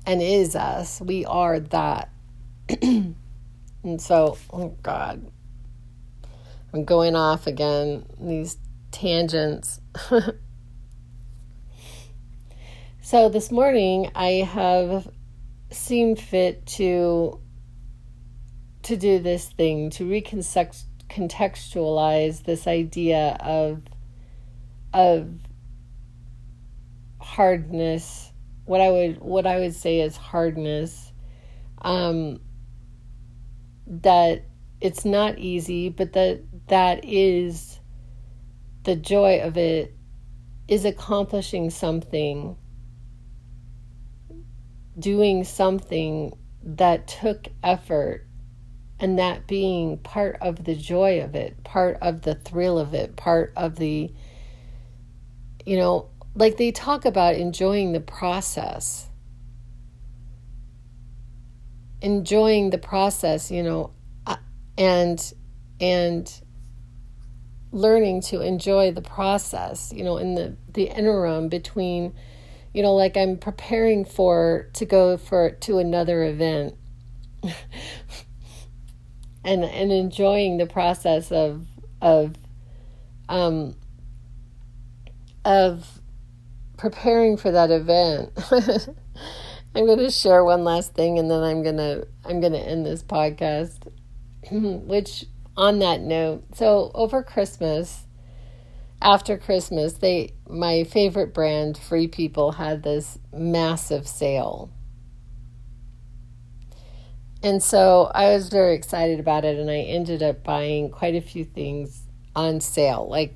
And 0.06 0.22
is 0.22 0.56
us. 0.56 1.02
We 1.02 1.26
are 1.26 1.60
that. 1.60 2.10
and 2.82 3.16
so, 3.98 4.38
oh 4.52 4.76
God, 4.84 5.30
I'm 6.74 6.86
going 6.86 7.16
off 7.16 7.48
again, 7.48 8.06
these 8.20 8.58
tangents. 8.98 9.80
so 13.02 13.30
this 13.30 13.52
morning 13.52 14.10
I 14.16 14.50
have 14.52 15.08
seen 15.70 16.16
fit 16.16 16.66
to 16.66 17.40
to 18.82 18.98
do 18.98 19.20
this 19.20 19.50
thing 19.50 19.92
to 19.92 20.04
recontextualize 20.04 22.44
this 22.44 22.66
idea 22.66 23.38
of 23.40 23.84
of 24.94 25.30
hardness 27.20 28.32
what 28.64 28.80
i 28.80 28.90
would 28.90 29.20
what 29.20 29.46
i 29.46 29.60
would 29.60 29.76
say 29.76 30.00
is 30.00 30.16
hardness 30.16 31.12
um 31.82 32.40
that 33.86 34.46
it's 34.80 35.04
not 35.04 35.38
easy 35.38 35.90
but 35.90 36.14
that 36.14 36.42
that 36.68 37.04
is 37.04 37.82
the 38.88 38.96
joy 38.96 39.42
of 39.42 39.58
it 39.58 39.94
is 40.70 40.86
accomplishing 40.86 41.70
something 41.70 42.56
doing 44.98 45.44
something 45.44 46.32
that 46.64 47.06
took 47.06 47.50
effort 47.62 48.26
and 48.98 49.20
that 49.20 49.46
being 49.46 49.98
part 49.98 50.38
of 50.40 50.64
the 50.64 50.74
joy 50.74 51.20
of 51.22 51.36
it, 51.36 51.62
part 51.66 51.98
of 52.02 52.22
the 52.22 52.34
thrill 52.34 52.80
of 52.80 52.94
it, 52.94 53.18
part 53.18 53.52
of 53.58 53.76
the, 53.76 54.10
you 55.66 55.76
know, 55.76 56.08
like 56.34 56.56
they 56.56 56.72
talk 56.72 57.04
about 57.04 57.36
enjoying 57.36 57.92
the 57.92 58.00
process. 58.00 59.10
Enjoying 62.02 62.70
the 62.70 62.78
process, 62.78 63.52
you 63.52 63.64
know, 63.64 63.92
uh, 64.26 64.38
and, 64.78 65.34
and, 65.82 66.42
learning 67.72 68.22
to 68.22 68.42
enjoy 68.42 68.92
the 68.92 69.02
process 69.02 69.92
you 69.94 70.04
know 70.04 70.18
in 70.18 70.36
the 70.36 70.56
the 70.74 70.84
interim 70.84 71.50
between 71.50 72.14
you 72.74 72.82
know 72.82 72.94
like 72.94 73.18
i'm 73.18 73.38
preparing 73.38 74.06
for 74.06 74.70
to 74.74 74.86
go 74.86 75.18
for 75.18 75.52
to 75.52 75.78
another 75.78 76.24
event 76.24 76.76
and 79.44 79.64
and 79.64 79.92
enjoying 79.92 80.58
the 80.58 80.66
process 80.66 81.32
of 81.32 81.66
of 82.02 82.36
um 83.30 83.76
of 85.44 86.02
preparing 86.78 87.38
for 87.38 87.52
that 87.52 87.72
event. 87.72 88.32
I'm 89.76 89.86
going 89.86 90.00
to 90.00 90.12
share 90.12 90.44
one 90.44 90.64
last 90.64 90.94
thing 90.94 91.20
and 91.20 91.30
then 91.30 91.44
I'm 91.44 91.64
going 91.64 91.78
to 91.78 92.08
I'm 92.26 92.40
going 92.40 92.54
to 92.54 92.60
end 92.60 92.86
this 92.86 93.04
podcast 93.04 93.88
which 94.52 95.26
on 95.58 95.80
that 95.80 96.00
note, 96.02 96.44
so 96.56 96.92
over 96.94 97.22
Christmas 97.24 98.06
after 99.02 99.38
Christmas, 99.38 99.94
they 99.94 100.34
my 100.48 100.84
favorite 100.86 101.34
brand 101.34 101.78
Free 101.78 102.08
People 102.08 102.54
had 102.54 102.84
this 102.84 103.20
massive 103.32 104.08
sale 104.08 104.72
and 107.44 107.62
so 107.62 108.10
I 108.14 108.34
was 108.34 108.50
very 108.50 108.76
excited 108.76 109.20
about 109.20 109.46
it, 109.46 109.60
and 109.60 109.70
I 109.70 109.78
ended 109.78 110.24
up 110.24 110.44
buying 110.44 110.90
quite 110.90 111.16
a 111.16 111.22
few 111.22 111.46
things 111.46 112.04
on 112.36 112.60
sale. 112.62 113.08
Like, 113.10 113.36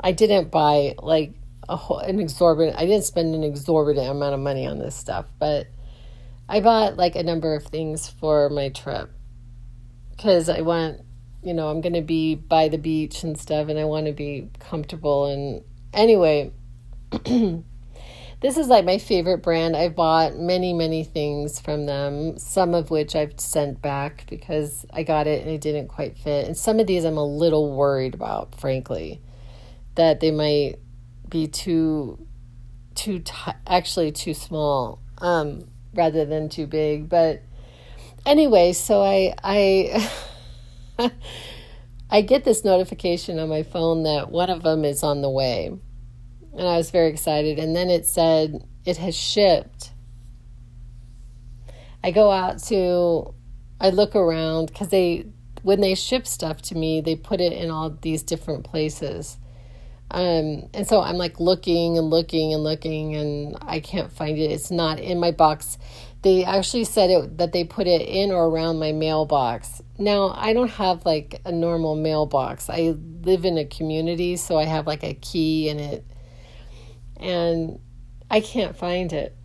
I 0.00 0.12
didn't 0.12 0.50
buy 0.50 0.94
like 0.98 1.32
a 1.68 1.76
whole, 1.76 1.98
an 1.98 2.20
exorbitant. 2.20 2.76
I 2.76 2.84
didn't 2.84 3.04
spend 3.04 3.34
an 3.34 3.42
exorbitant 3.42 4.08
amount 4.08 4.34
of 4.34 4.40
money 4.40 4.66
on 4.66 4.78
this 4.78 4.94
stuff, 4.94 5.26
but 5.38 5.66
I 6.48 6.60
bought 6.60 6.96
like 6.96 7.16
a 7.16 7.22
number 7.22 7.54
of 7.54 7.64
things 7.64 8.08
for 8.08 8.50
my 8.50 8.68
trip 8.68 9.10
because 10.10 10.48
I 10.48 10.60
want, 10.60 11.00
you 11.46 11.54
know, 11.54 11.68
I'm 11.68 11.80
going 11.80 11.94
to 11.94 12.02
be 12.02 12.34
by 12.34 12.68
the 12.68 12.78
beach 12.78 13.22
and 13.22 13.38
stuff, 13.38 13.68
and 13.68 13.78
I 13.78 13.84
want 13.84 14.06
to 14.06 14.12
be 14.12 14.50
comfortable. 14.58 15.26
And 15.26 15.62
anyway. 15.94 16.52
This 18.40 18.58
is 18.58 18.68
like 18.68 18.84
my 18.84 18.98
favorite 18.98 19.38
brand. 19.38 19.74
I've 19.74 19.96
bought 19.96 20.36
many, 20.36 20.74
many 20.74 21.04
things 21.04 21.58
from 21.58 21.86
them, 21.86 22.36
some 22.38 22.74
of 22.74 22.90
which 22.90 23.16
I've 23.16 23.40
sent 23.40 23.80
back 23.80 24.26
because 24.28 24.84
I 24.92 25.04
got 25.04 25.26
it 25.26 25.40
and 25.40 25.50
it 25.50 25.62
didn't 25.62 25.88
quite 25.88 26.18
fit. 26.18 26.46
And 26.46 26.56
some 26.56 26.78
of 26.78 26.86
these 26.86 27.04
I'm 27.04 27.16
a 27.16 27.24
little 27.24 27.74
worried 27.74 28.14
about, 28.14 28.60
frankly, 28.60 29.22
that 29.94 30.20
they 30.20 30.30
might 30.30 30.76
be 31.30 31.46
too, 31.46 32.26
too, 32.94 33.20
t- 33.20 33.32
actually 33.66 34.12
too 34.12 34.34
small 34.34 35.00
um, 35.18 35.68
rather 35.94 36.26
than 36.26 36.50
too 36.50 36.66
big. 36.66 37.08
But 37.08 37.42
anyway, 38.26 38.74
so 38.74 39.02
I, 39.02 39.34
I, 39.42 40.10
I 42.10 42.20
get 42.20 42.44
this 42.44 42.64
notification 42.64 43.38
on 43.38 43.48
my 43.48 43.62
phone 43.62 44.04
that 44.04 44.30
one 44.30 44.50
of 44.50 44.62
them 44.62 44.84
is 44.84 45.02
on 45.02 45.22
the 45.22 45.30
way 45.30 45.72
and 46.56 46.66
I 46.66 46.76
was 46.76 46.90
very 46.90 47.10
excited. 47.10 47.58
And 47.58 47.76
then 47.76 47.90
it 47.90 48.06
said 48.06 48.66
it 48.84 48.96
has 48.96 49.14
shipped. 49.14 49.92
I 52.02 52.10
go 52.10 52.30
out 52.30 52.62
to, 52.64 53.34
I 53.80 53.90
look 53.90 54.16
around 54.16 54.66
because 54.66 54.88
they, 54.88 55.26
when 55.62 55.80
they 55.80 55.94
ship 55.94 56.26
stuff 56.26 56.62
to 56.62 56.74
me, 56.74 57.00
they 57.00 57.16
put 57.16 57.40
it 57.40 57.52
in 57.52 57.70
all 57.70 57.90
these 57.90 58.22
different 58.22 58.64
places. 58.64 59.38
Um, 60.10 60.68
and 60.72 60.86
so 60.86 61.02
I'm 61.02 61.16
like 61.16 61.40
looking 61.40 61.98
and 61.98 62.08
looking 62.08 62.54
and 62.54 62.62
looking, 62.62 63.16
and 63.16 63.56
I 63.60 63.80
can't 63.80 64.12
find 64.12 64.38
it. 64.38 64.52
It's 64.52 64.70
not 64.70 65.00
in 65.00 65.18
my 65.18 65.32
box. 65.32 65.78
They 66.22 66.44
actually 66.44 66.84
said 66.84 67.10
it 67.10 67.38
that 67.38 67.52
they 67.52 67.64
put 67.64 67.88
it 67.88 68.02
in 68.02 68.30
or 68.30 68.46
around 68.46 68.78
my 68.78 68.92
mailbox. 68.92 69.82
Now 69.98 70.34
I 70.36 70.52
don't 70.52 70.70
have 70.70 71.04
like 71.06 71.40
a 71.44 71.52
normal 71.52 71.96
mailbox. 71.96 72.68
I 72.68 72.94
live 73.22 73.44
in 73.44 73.58
a 73.58 73.64
community, 73.64 74.36
so 74.36 74.58
I 74.58 74.64
have 74.64 74.86
like 74.86 75.02
a 75.02 75.14
key 75.14 75.68
in 75.68 75.78
it 75.78 76.04
and 77.16 77.78
I 78.30 78.40
can't 78.40 78.76
find 78.76 79.12
it. 79.12 79.36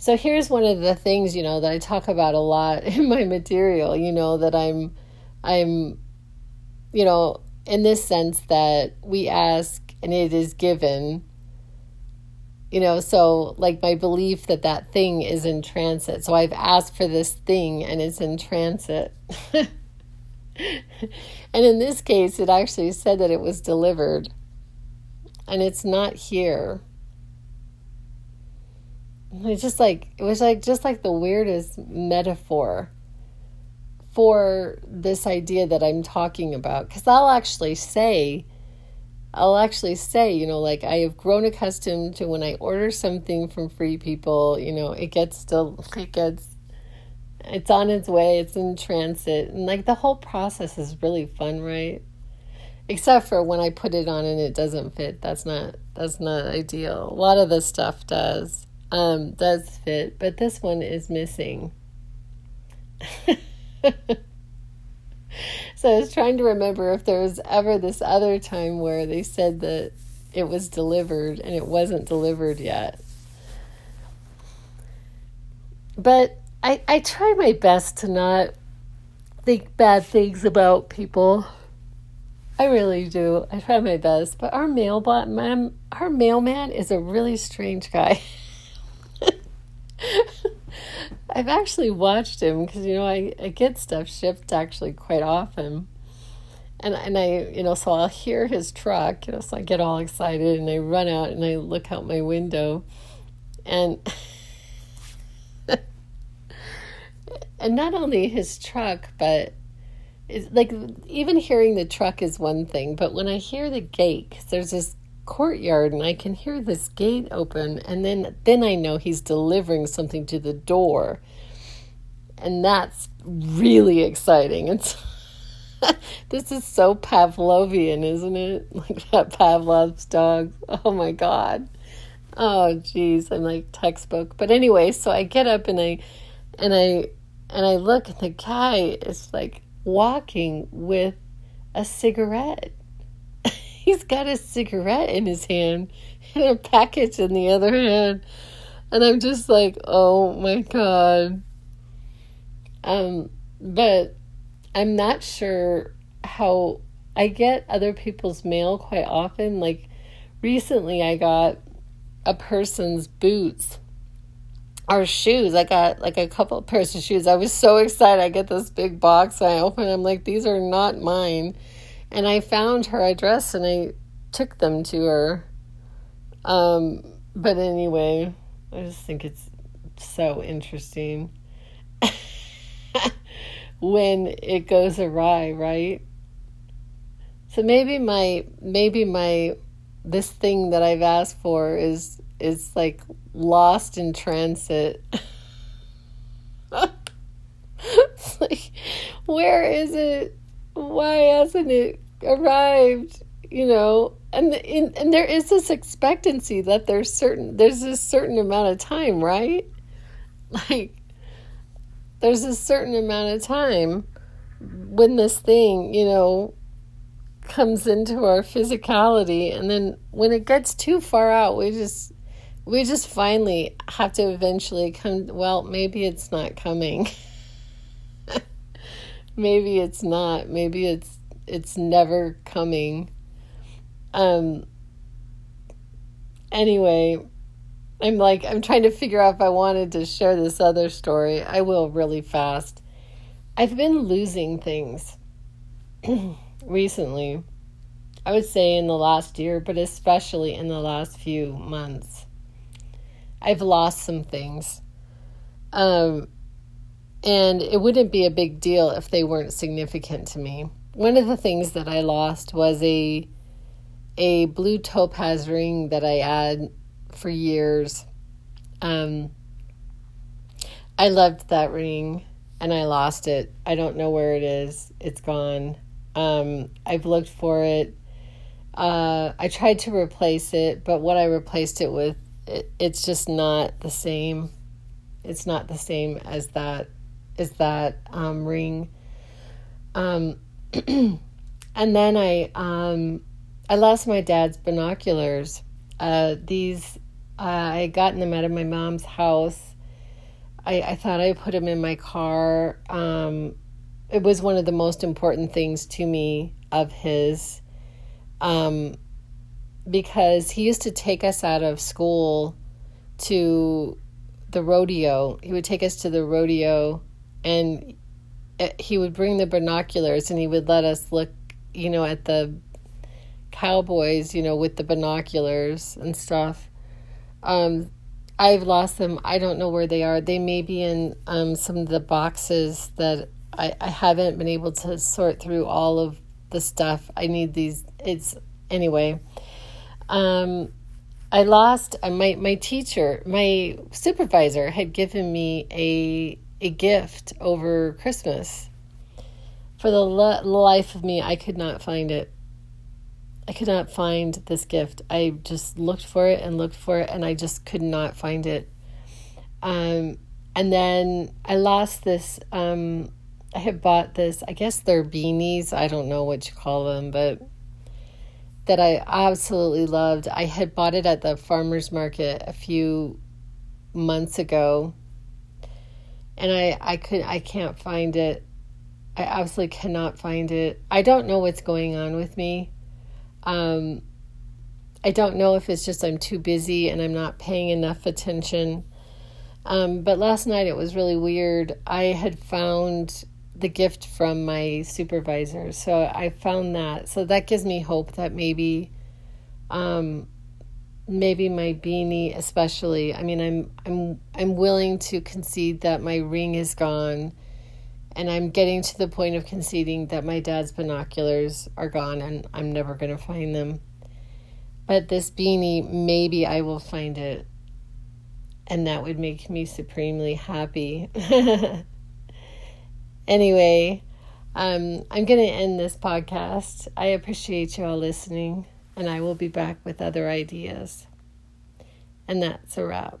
So 0.00 0.16
here's 0.16 0.48
one 0.48 0.62
of 0.62 0.78
the 0.78 0.94
things, 0.94 1.34
you 1.34 1.42
know, 1.42 1.60
that 1.60 1.72
I 1.72 1.78
talk 1.78 2.06
about 2.06 2.34
a 2.34 2.38
lot 2.38 2.84
in 2.84 3.08
my 3.08 3.24
material, 3.24 3.96
you 3.96 4.12
know, 4.12 4.38
that 4.38 4.54
I'm 4.54 4.94
I'm 5.42 5.98
you 6.92 7.04
know, 7.04 7.42
in 7.66 7.82
this 7.82 8.02
sense 8.02 8.40
that 8.48 8.96
we 9.02 9.28
ask 9.28 9.82
and 10.02 10.14
it 10.14 10.32
is 10.32 10.54
given. 10.54 11.27
You 12.70 12.80
know, 12.80 13.00
so 13.00 13.54
like 13.56 13.80
my 13.80 13.94
belief 13.94 14.46
that 14.48 14.62
that 14.62 14.92
thing 14.92 15.22
is 15.22 15.44
in 15.44 15.62
transit. 15.62 16.24
So 16.24 16.34
I've 16.34 16.52
asked 16.52 16.94
for 16.96 17.08
this 17.08 17.32
thing 17.32 17.82
and 17.82 18.00
it's 18.00 18.20
in 18.20 18.36
transit. 18.36 19.14
and 19.54 19.68
in 21.52 21.78
this 21.78 22.02
case, 22.02 22.38
it 22.38 22.50
actually 22.50 22.92
said 22.92 23.20
that 23.20 23.30
it 23.30 23.40
was 23.40 23.60
delivered 23.60 24.28
and 25.46 25.62
it's 25.62 25.84
not 25.84 26.14
here. 26.14 26.80
It's 29.32 29.62
just 29.62 29.80
like 29.80 30.08
it 30.18 30.22
was 30.22 30.40
like 30.40 30.62
just 30.62 30.84
like 30.84 31.02
the 31.02 31.12
weirdest 31.12 31.78
metaphor 31.78 32.90
for 34.12 34.78
this 34.86 35.26
idea 35.26 35.66
that 35.66 35.82
I'm 35.82 36.02
talking 36.02 36.54
about 36.54 36.90
cuz 36.90 37.06
I'll 37.06 37.28
actually 37.28 37.74
say 37.74 38.46
I'll 39.38 39.56
actually 39.58 39.94
say, 39.94 40.32
you 40.32 40.46
know, 40.46 40.60
like 40.60 40.84
I 40.84 40.98
have 40.98 41.16
grown 41.16 41.44
accustomed 41.44 42.16
to 42.16 42.26
when 42.26 42.42
I 42.42 42.54
order 42.54 42.90
something 42.90 43.48
from 43.48 43.68
free 43.68 43.98
people, 43.98 44.58
you 44.58 44.72
know, 44.72 44.92
it 44.92 45.08
gets 45.08 45.38
still 45.38 45.84
it 45.96 46.12
gets 46.12 46.48
it's 47.44 47.70
on 47.70 47.88
its 47.90 48.08
way, 48.08 48.40
it's 48.40 48.56
in 48.56 48.76
transit, 48.76 49.50
and 49.50 49.66
like 49.66 49.86
the 49.86 49.94
whole 49.94 50.16
process 50.16 50.76
is 50.78 50.96
really 51.02 51.26
fun, 51.26 51.60
right? 51.60 52.02
except 52.88 53.28
for 53.28 53.42
when 53.42 53.60
I 53.60 53.70
put 53.70 53.94
it 53.94 54.08
on 54.08 54.24
and 54.24 54.40
it 54.40 54.54
doesn't 54.54 54.96
fit. 54.96 55.20
That's 55.20 55.44
not 55.44 55.76
that's 55.94 56.18
not 56.20 56.46
ideal. 56.46 57.08
A 57.10 57.14
lot 57.14 57.38
of 57.38 57.48
the 57.50 57.60
stuff 57.60 58.06
does 58.06 58.66
um, 58.90 59.32
does 59.32 59.78
fit, 59.84 60.18
but 60.18 60.38
this 60.38 60.62
one 60.62 60.82
is 60.82 61.10
missing. 61.10 61.72
so 65.74 65.96
I 65.96 66.00
was 66.00 66.12
trying 66.12 66.38
to 66.38 66.44
remember 66.44 66.92
if 66.92 67.04
there 67.04 67.20
was 67.20 67.40
ever 67.44 67.78
this 67.78 68.02
other 68.04 68.38
time 68.38 68.80
where 68.80 69.06
they 69.06 69.22
said 69.22 69.60
that 69.60 69.92
it 70.32 70.48
was 70.48 70.68
delivered 70.68 71.40
and 71.40 71.54
it 71.54 71.66
wasn't 71.66 72.06
delivered 72.06 72.60
yet. 72.60 73.00
But 75.96 76.38
I, 76.62 76.82
I 76.86 77.00
try 77.00 77.34
my 77.36 77.52
best 77.52 77.98
to 77.98 78.08
not 78.08 78.50
think 79.44 79.76
bad 79.76 80.04
things 80.04 80.44
about 80.44 80.88
people. 80.88 81.46
I 82.58 82.66
really 82.66 83.08
do. 83.08 83.46
I 83.50 83.60
try 83.60 83.80
my 83.80 83.96
best. 83.96 84.38
But 84.38 84.52
our 84.52 84.68
mailman, 84.68 85.78
our 85.92 86.10
mailman 86.10 86.70
is 86.72 86.90
a 86.90 86.98
really 86.98 87.36
strange 87.36 87.90
guy. 87.90 88.20
I've 91.38 91.46
actually 91.46 91.90
watched 91.90 92.42
him 92.42 92.66
because 92.66 92.84
you 92.84 92.94
know 92.94 93.06
I, 93.06 93.32
I 93.40 93.50
get 93.50 93.78
stuff 93.78 94.08
shipped 94.08 94.52
actually 94.52 94.92
quite 94.92 95.22
often, 95.22 95.86
and 96.80 96.94
and 96.96 97.16
I 97.16 97.52
you 97.54 97.62
know 97.62 97.74
so 97.76 97.92
I'll 97.92 98.08
hear 98.08 98.48
his 98.48 98.72
truck 98.72 99.28
you 99.28 99.34
know 99.34 99.38
so 99.38 99.56
I 99.56 99.62
get 99.62 99.80
all 99.80 99.98
excited 99.98 100.58
and 100.58 100.68
I 100.68 100.78
run 100.78 101.06
out 101.06 101.28
and 101.28 101.44
I 101.44 101.54
look 101.54 101.92
out 101.92 102.08
my 102.08 102.22
window, 102.22 102.82
and 103.64 104.00
and 107.60 107.76
not 107.76 107.94
only 107.94 108.26
his 108.26 108.58
truck 108.58 109.10
but 109.16 109.54
it's 110.28 110.50
like 110.50 110.72
even 111.06 111.36
hearing 111.36 111.76
the 111.76 111.84
truck 111.84 112.20
is 112.20 112.40
one 112.40 112.66
thing 112.66 112.96
but 112.96 113.14
when 113.14 113.28
I 113.28 113.36
hear 113.36 113.70
the 113.70 113.80
gate 113.80 114.32
cause 114.32 114.46
there's 114.46 114.72
this 114.72 114.96
courtyard 115.28 115.92
and 115.92 116.02
I 116.02 116.14
can 116.14 116.32
hear 116.32 116.58
this 116.58 116.88
gate 116.88 117.28
open 117.30 117.80
and 117.80 118.02
then 118.02 118.34
then 118.44 118.64
I 118.64 118.76
know 118.76 118.96
he's 118.96 119.20
delivering 119.20 119.86
something 119.86 120.24
to 120.26 120.38
the 120.38 120.54
door. 120.54 121.20
And 122.38 122.64
that's 122.64 123.10
really 123.24 124.04
exciting. 124.04 124.68
It's 124.68 124.96
this 126.30 126.50
is 126.50 126.64
so 126.64 126.94
Pavlovian, 126.94 128.04
isn't 128.04 128.36
it? 128.36 128.68
Like 128.74 129.10
that 129.10 129.38
Pavlov's 129.38 130.06
dog. 130.06 130.54
Oh 130.66 130.92
my 130.92 131.12
god. 131.12 131.68
Oh 132.34 132.76
geez, 132.76 133.30
I'm 133.30 133.42
like 133.42 133.66
textbook. 133.70 134.38
But 134.38 134.50
anyway, 134.50 134.92
so 134.92 135.10
I 135.10 135.24
get 135.24 135.46
up 135.46 135.68
and 135.68 135.78
I 135.78 135.98
and 136.58 136.72
I 136.72 137.10
and 137.50 137.66
I 137.66 137.76
look 137.76 138.08
and 138.08 138.18
the 138.18 138.30
guy 138.30 138.98
is 139.02 139.28
like 139.34 139.60
walking 139.84 140.68
with 140.72 141.16
a 141.74 141.84
cigarette 141.84 142.72
he's 143.88 144.04
got 144.04 144.26
a 144.26 144.36
cigarette 144.36 145.08
in 145.08 145.24
his 145.24 145.46
hand 145.46 145.90
and 146.34 146.44
a 146.44 146.56
package 146.56 147.18
in 147.18 147.32
the 147.32 147.48
other 147.48 147.72
hand. 147.72 148.22
And 148.92 149.02
I'm 149.02 149.18
just 149.18 149.48
like, 149.48 149.78
oh 149.84 150.34
my 150.34 150.60
God. 150.60 151.42
Um, 152.84 153.30
but 153.58 154.14
I'm 154.74 154.94
not 154.94 155.22
sure 155.22 155.94
how 156.22 156.82
I 157.16 157.28
get 157.28 157.64
other 157.66 157.94
people's 157.94 158.44
mail 158.44 158.76
quite 158.76 159.06
often. 159.06 159.58
Like 159.58 159.88
recently, 160.42 161.02
I 161.02 161.16
got 161.16 161.56
a 162.26 162.34
person's 162.34 163.08
boots 163.08 163.78
or 164.86 165.06
shoes. 165.06 165.54
I 165.54 165.64
got 165.64 166.00
like 166.00 166.18
a 166.18 166.28
couple 166.28 166.60
pairs 166.60 166.94
of 166.94 167.02
shoes. 167.02 167.26
I 167.26 167.36
was 167.36 167.54
so 167.54 167.78
excited. 167.78 168.22
I 168.22 168.28
get 168.28 168.48
this 168.48 168.68
big 168.68 169.00
box. 169.00 169.40
I 169.40 169.60
open. 169.60 169.88
I'm 169.88 170.02
like, 170.02 170.24
these 170.24 170.44
are 170.44 170.60
not 170.60 171.00
mine 171.00 171.56
and 172.10 172.26
I 172.26 172.40
found 172.40 172.86
her 172.86 173.02
address 173.02 173.54
and 173.54 173.64
I 173.66 173.92
took 174.32 174.58
them 174.58 174.82
to 174.84 175.04
her. 175.04 175.44
Um, 176.44 177.02
but 177.34 177.58
anyway, 177.58 178.34
I 178.72 178.82
just 178.82 179.04
think 179.04 179.24
it's 179.24 179.50
so 179.98 180.42
interesting 180.42 181.30
when 183.80 184.34
it 184.42 184.66
goes 184.66 184.98
awry, 184.98 185.52
right? 185.52 186.02
So 187.48 187.62
maybe 187.62 187.98
my 187.98 188.46
maybe 188.60 189.04
my 189.04 189.56
this 190.04 190.30
thing 190.30 190.70
that 190.70 190.82
I've 190.82 191.02
asked 191.02 191.40
for 191.40 191.76
is 191.76 192.20
is 192.40 192.70
like 192.76 193.00
lost 193.34 193.98
in 193.98 194.12
transit. 194.12 195.04
like 198.40 198.70
where 199.26 199.64
is 199.64 199.94
it? 199.94 200.36
Why 200.78 201.14
hasn't 201.14 201.70
it 201.70 202.00
arrived? 202.22 203.22
You 203.50 203.66
know, 203.66 204.16
and 204.32 204.54
in, 204.54 204.92
and 204.96 205.12
there 205.12 205.24
is 205.24 205.48
this 205.48 205.70
expectancy 205.70 206.60
that 206.62 206.86
there's 206.86 207.12
certain 207.12 207.56
there's 207.56 207.82
a 207.82 207.96
certain 207.96 208.38
amount 208.38 208.68
of 208.68 208.78
time, 208.78 209.22
right? 209.22 209.66
Like 210.70 210.96
there's 212.20 212.42
a 212.42 212.54
certain 212.54 212.94
amount 212.94 213.36
of 213.36 213.42
time 213.42 214.06
when 214.60 215.16
this 215.16 215.38
thing, 215.38 215.92
you 215.92 216.06
know, 216.06 216.54
comes 217.42 217.86
into 217.86 218.24
our 218.24 218.40
physicality 218.40 219.54
and 219.54 219.70
then 219.70 219.98
when 220.10 220.32
it 220.32 220.46
gets 220.46 220.74
too 220.74 221.02
far 221.02 221.30
out, 221.30 221.58
we 221.58 221.70
just 221.70 222.12
we 222.64 222.84
just 222.84 223.08
finally 223.08 223.76
have 223.90 224.14
to 224.14 224.22
eventually 224.22 224.90
come 224.90 225.26
well, 225.26 225.62
maybe 225.62 226.06
it's 226.06 226.32
not 226.32 226.56
coming. 226.56 227.08
maybe 229.38 229.78
it's 229.78 230.02
not. 230.02 230.48
Maybe 230.48 230.86
it's 230.86 231.18
it's 231.46 231.78
never 231.78 232.38
coming. 232.44 233.10
Um 234.12 234.66
anyway 236.50 237.18
i'm 238.00 238.16
like 238.16 238.44
i'm 238.44 238.62
trying 238.62 238.82
to 238.82 238.90
figure 238.90 239.20
out 239.20 239.34
if 239.34 239.40
i 239.40 239.48
wanted 239.50 239.92
to 239.92 240.04
share 240.06 240.36
this 240.36 240.60
other 240.60 240.88
story. 240.88 241.42
I 241.42 241.60
will 241.60 241.90
really 241.90 242.20
fast. 242.20 242.82
I've 243.56 243.76
been 243.76 244.00
losing 244.00 244.58
things 244.58 245.16
recently. 246.64 247.42
I 248.24 248.32
would 248.32 248.44
say 248.44 248.76
in 248.76 248.86
the 248.86 248.96
last 248.96 249.38
year 249.38 249.60
but 249.60 249.76
especially 249.76 250.54
in 250.54 250.68
the 250.68 250.80
last 250.80 251.18
few 251.18 251.52
months. 251.52 252.26
I've 253.42 253.60
lost 253.62 254.04
some 254.04 254.24
things. 254.24 254.80
Um 255.72 256.28
and 257.24 257.62
it 257.62 257.80
wouldn't 257.80 258.12
be 258.12 258.26
a 258.26 258.30
big 258.30 258.60
deal 258.60 258.90
if 258.90 259.10
they 259.10 259.24
weren't 259.24 259.52
significant 259.52 260.28
to 260.28 260.38
me. 260.38 260.70
One 260.94 261.16
of 261.16 261.26
the 261.26 261.36
things 261.36 261.72
that 261.72 261.88
I 261.88 262.00
lost 262.00 262.54
was 262.54 262.82
a 262.82 263.28
a 264.16 264.46
blue 264.46 264.78
topaz 264.78 265.48
ring 265.48 265.90
that 265.90 266.04
I 266.04 266.14
had 266.14 266.70
for 267.12 267.28
years. 267.28 268.04
Um, 268.82 269.30
I 270.98 271.08
loved 271.10 271.48
that 271.50 271.70
ring 271.70 272.24
and 272.60 272.74
I 272.74 272.84
lost 272.84 273.28
it. 273.28 273.54
I 273.64 273.76
don't 273.76 273.96
know 273.96 274.10
where 274.10 274.34
it 274.34 274.42
is. 274.42 274.92
It's 275.00 275.20
gone. 275.20 275.76
Um, 276.16 276.70
I've 276.84 277.06
looked 277.06 277.28
for 277.28 277.62
it. 277.62 277.96
Uh, 278.74 279.32
I 279.38 279.46
tried 279.48 279.78
to 279.80 279.94
replace 279.94 280.52
it, 280.52 280.84
but 280.84 281.00
what 281.00 281.16
I 281.16 281.26
replaced 281.26 281.80
it 281.80 281.92
with, 281.92 282.16
it, 282.48 282.72
it's 282.80 283.02
just 283.02 283.28
not 283.28 283.80
the 283.80 283.90
same. 283.90 284.50
It's 285.22 285.46
not 285.46 285.68
the 285.68 285.78
same 285.78 286.16
as 286.18 286.48
that 286.48 286.88
is 287.40 287.52
that 287.52 287.98
um, 288.10 288.44
ring. 288.44 288.90
Um, 289.94 290.38
and 290.86 291.20
then 291.74 292.16
I 292.16 292.50
um, 292.54 293.22
I 293.68 293.76
lost 293.76 294.06
my 294.06 294.20
dad's 294.20 294.56
binoculars. 294.56 295.62
Uh, 296.00 296.36
these 296.42 296.98
uh, 297.38 297.42
I 297.42 297.86
gotten 297.88 298.20
them 298.20 298.32
out 298.32 298.44
of 298.44 298.50
my 298.50 298.64
mom's 298.64 299.04
house. 299.04 299.60
I, 300.64 300.82
I 300.82 300.96
thought 300.96 301.20
I 301.20 301.32
put 301.32 301.52
them 301.52 301.68
in 301.68 301.80
my 301.80 301.94
car. 301.94 302.78
Um, 302.88 303.54
it 304.10 304.22
was 304.22 304.42
one 304.42 304.56
of 304.56 304.64
the 304.64 304.72
most 304.72 305.04
important 305.04 305.52
things 305.52 305.86
to 305.86 306.06
me 306.06 306.54
of 306.72 306.92
his, 306.92 307.60
um, 308.40 308.94
because 309.88 310.50
he 310.50 310.62
used 310.62 310.82
to 310.82 310.90
take 310.90 311.24
us 311.24 311.44
out 311.44 311.62
of 311.62 311.80
school 311.80 312.56
to 313.18 313.98
the 314.50 314.62
rodeo. 314.62 315.38
He 315.42 315.52
would 315.52 315.64
take 315.64 315.82
us 315.82 315.96
to 315.96 316.10
the 316.10 316.24
rodeo 316.24 317.02
and 317.44 317.94
he 318.78 318.98
would 318.98 319.12
bring 319.12 319.36
the 319.36 319.46
binoculars 319.46 320.30
and 320.30 320.38
he 320.38 320.46
would 320.46 320.68
let 320.68 320.84
us 320.84 321.12
look, 321.12 321.30
you 321.72 321.90
know, 321.90 322.04
at 322.04 322.24
the 322.24 322.54
cowboys, 323.50 324.34
you 324.34 324.42
know, 324.42 324.56
with 324.56 324.76
the 324.76 324.84
binoculars 324.84 325.96
and 325.96 326.16
stuff. 326.16 326.68
Um, 327.42 327.90
I've 328.38 328.62
lost 328.62 328.98
them. 328.98 329.18
I 329.24 329.38
don't 329.38 329.58
know 329.58 329.68
where 329.68 329.86
they 329.86 330.02
are. 330.02 330.20
They 330.20 330.38
may 330.38 330.62
be 330.62 330.82
in 330.82 331.16
um, 331.26 331.56
some 331.56 331.76
of 331.76 331.88
the 331.88 332.00
boxes 332.00 332.90
that 332.96 333.28
I, 333.52 333.74
I 333.80 333.88
haven't 333.88 334.38
been 334.38 334.48
able 334.48 334.72
to 334.72 334.98
sort 334.98 335.40
through 335.40 335.66
all 335.66 335.98
of 335.98 336.20
the 336.50 336.60
stuff. 336.60 337.10
I 337.16 337.26
need 337.26 337.54
these. 337.54 337.84
It's 338.04 338.36
anyway. 338.70 339.20
Um, 340.08 340.72
I 341.30 341.42
lost 341.42 341.96
uh, 342.02 342.10
my 342.10 342.36
my 342.36 342.54
teacher, 342.54 343.22
my 343.26 343.78
supervisor 343.90 344.70
had 344.70 344.92
given 344.92 345.30
me 345.30 345.66
a 345.70 346.38
a 346.60 346.70
gift 346.70 347.32
over 347.40 347.94
Christmas. 348.00 348.68
For 349.78 349.90
the 349.90 350.04
life 350.04 350.94
of 350.94 351.04
me, 351.04 351.22
I 351.22 351.36
could 351.36 351.56
not 351.56 351.82
find 351.82 352.10
it. 352.10 352.32
I 353.46 353.52
could 353.52 353.68
not 353.68 353.90
find 353.90 354.34
this 354.46 354.64
gift. 354.64 355.02
I 355.08 355.34
just 355.42 355.78
looked 355.78 356.04
for 356.04 356.26
it 356.26 356.42
and 356.42 356.58
looked 356.58 356.74
for 356.74 356.98
it, 356.98 357.10
and 357.10 357.24
I 357.24 357.34
just 357.34 357.64
could 357.64 357.82
not 357.82 358.16
find 358.16 358.44
it. 358.44 358.68
Um, 359.62 360.18
and 360.54 360.72
then 360.72 361.34
I 361.44 361.56
lost 361.56 362.04
this. 362.04 362.40
Um, 362.52 363.10
I 363.54 363.60
had 363.60 363.80
bought 363.80 364.14
this. 364.14 364.42
I 364.46 364.52
guess 364.52 364.80
they're 364.80 365.04
beanies. 365.04 365.72
I 365.72 365.88
don't 365.88 366.08
know 366.08 366.24
what 366.24 366.48
you 366.48 366.54
call 366.54 366.84
them, 366.84 367.10
but 367.10 367.40
that 368.66 368.78
I 368.78 369.02
absolutely 369.06 369.86
loved. 369.86 370.28
I 370.28 370.44
had 370.44 370.74
bought 370.74 370.94
it 370.94 371.06
at 371.06 371.22
the 371.22 371.36
farmers 371.36 371.90
market 371.90 372.42
a 372.46 372.52
few 372.52 373.18
months 373.94 374.38
ago, 374.38 374.94
and 376.38 376.52
I 376.52 376.78
I 376.80 376.96
could 376.96 377.22
I 377.22 377.40
can't 377.40 377.78
find 377.78 378.16
it. 378.16 378.46
I 379.16 379.22
absolutely 379.22 379.76
cannot 379.76 380.18
find 380.18 380.50
it. 380.50 380.82
I 380.90 381.02
don't 381.02 381.26
know 381.26 381.40
what's 381.40 381.60
going 381.60 381.96
on 381.96 382.14
with 382.14 382.36
me. 382.36 382.72
Um, 383.42 384.02
I 385.02 385.10
don't 385.10 385.36
know 385.36 385.56
if 385.56 385.68
it's 385.68 385.84
just 385.84 386.04
I'm 386.04 386.18
too 386.18 386.38
busy 386.38 386.88
and 386.88 387.02
I'm 387.02 387.12
not 387.12 387.38
paying 387.38 387.70
enough 387.70 388.06
attention. 388.06 388.84
Um, 389.64 390.02
but 390.02 390.18
last 390.18 390.46
night 390.46 390.66
it 390.66 390.76
was 390.76 390.94
really 390.94 391.16
weird. 391.16 391.78
I 391.86 392.04
had 392.04 392.38
found 392.38 393.24
the 393.54 393.68
gift 393.68 394.06
from 394.06 394.44
my 394.44 394.82
supervisor, 394.82 395.72
so 395.72 396.02
I 396.02 396.30
found 396.30 396.76
that. 396.76 397.08
So 397.08 397.24
that 397.24 397.46
gives 397.46 397.64
me 397.64 397.80
hope 397.80 398.12
that 398.12 398.32
maybe, 398.32 398.92
um, 399.68 400.28
maybe 401.08 401.48
my 401.48 401.74
beanie, 401.74 402.36
especially. 402.36 403.14
I 403.14 403.22
mean, 403.22 403.40
I'm 403.40 403.70
I'm 403.86 404.20
I'm 404.34 404.56
willing 404.56 404.98
to 405.00 405.20
concede 405.20 405.80
that 405.80 406.02
my 406.02 406.16
ring 406.18 406.54
is 406.54 406.74
gone 406.74 407.32
and 408.18 408.28
I'm 408.30 408.50
getting 408.50 408.82
to 408.82 408.98
the 408.98 409.06
point 409.06 409.36
of 409.36 409.46
conceding 409.46 410.08
that 410.08 410.24
my 410.24 410.40
dad's 410.40 410.72
binoculars 410.72 411.68
are 411.76 411.88
gone 411.88 412.20
and 412.20 412.46
I'm 412.52 412.72
never 412.72 412.94
going 412.94 413.16
to 413.16 413.22
find 413.22 413.54
them. 413.54 413.80
But 414.86 415.08
this 415.08 415.30
beanie, 415.30 415.88
maybe 415.88 416.44
I 416.44 416.62
will 416.62 416.80
find 416.80 417.16
it. 417.16 417.46
And 418.66 418.86
that 418.88 419.04
would 419.04 419.20
make 419.20 419.48
me 419.48 419.64
supremely 419.66 420.34
happy. 420.34 421.08
anyway, 423.28 424.02
um, 424.56 425.04
I'm 425.10 425.24
going 425.24 425.40
to 425.40 425.46
end 425.46 425.78
this 425.78 425.96
podcast. 425.96 426.88
I 426.96 427.06
appreciate 427.06 427.78
you 427.78 427.84
all 427.84 427.96
listening, 427.96 428.66
and 428.98 429.08
I 429.08 429.20
will 429.20 429.36
be 429.36 429.46
back 429.48 429.78
with 429.84 430.02
other 430.02 430.28
ideas. 430.28 431.06
And 432.26 432.42
that's 432.42 432.76
a 432.76 432.84
wrap. 432.84 433.20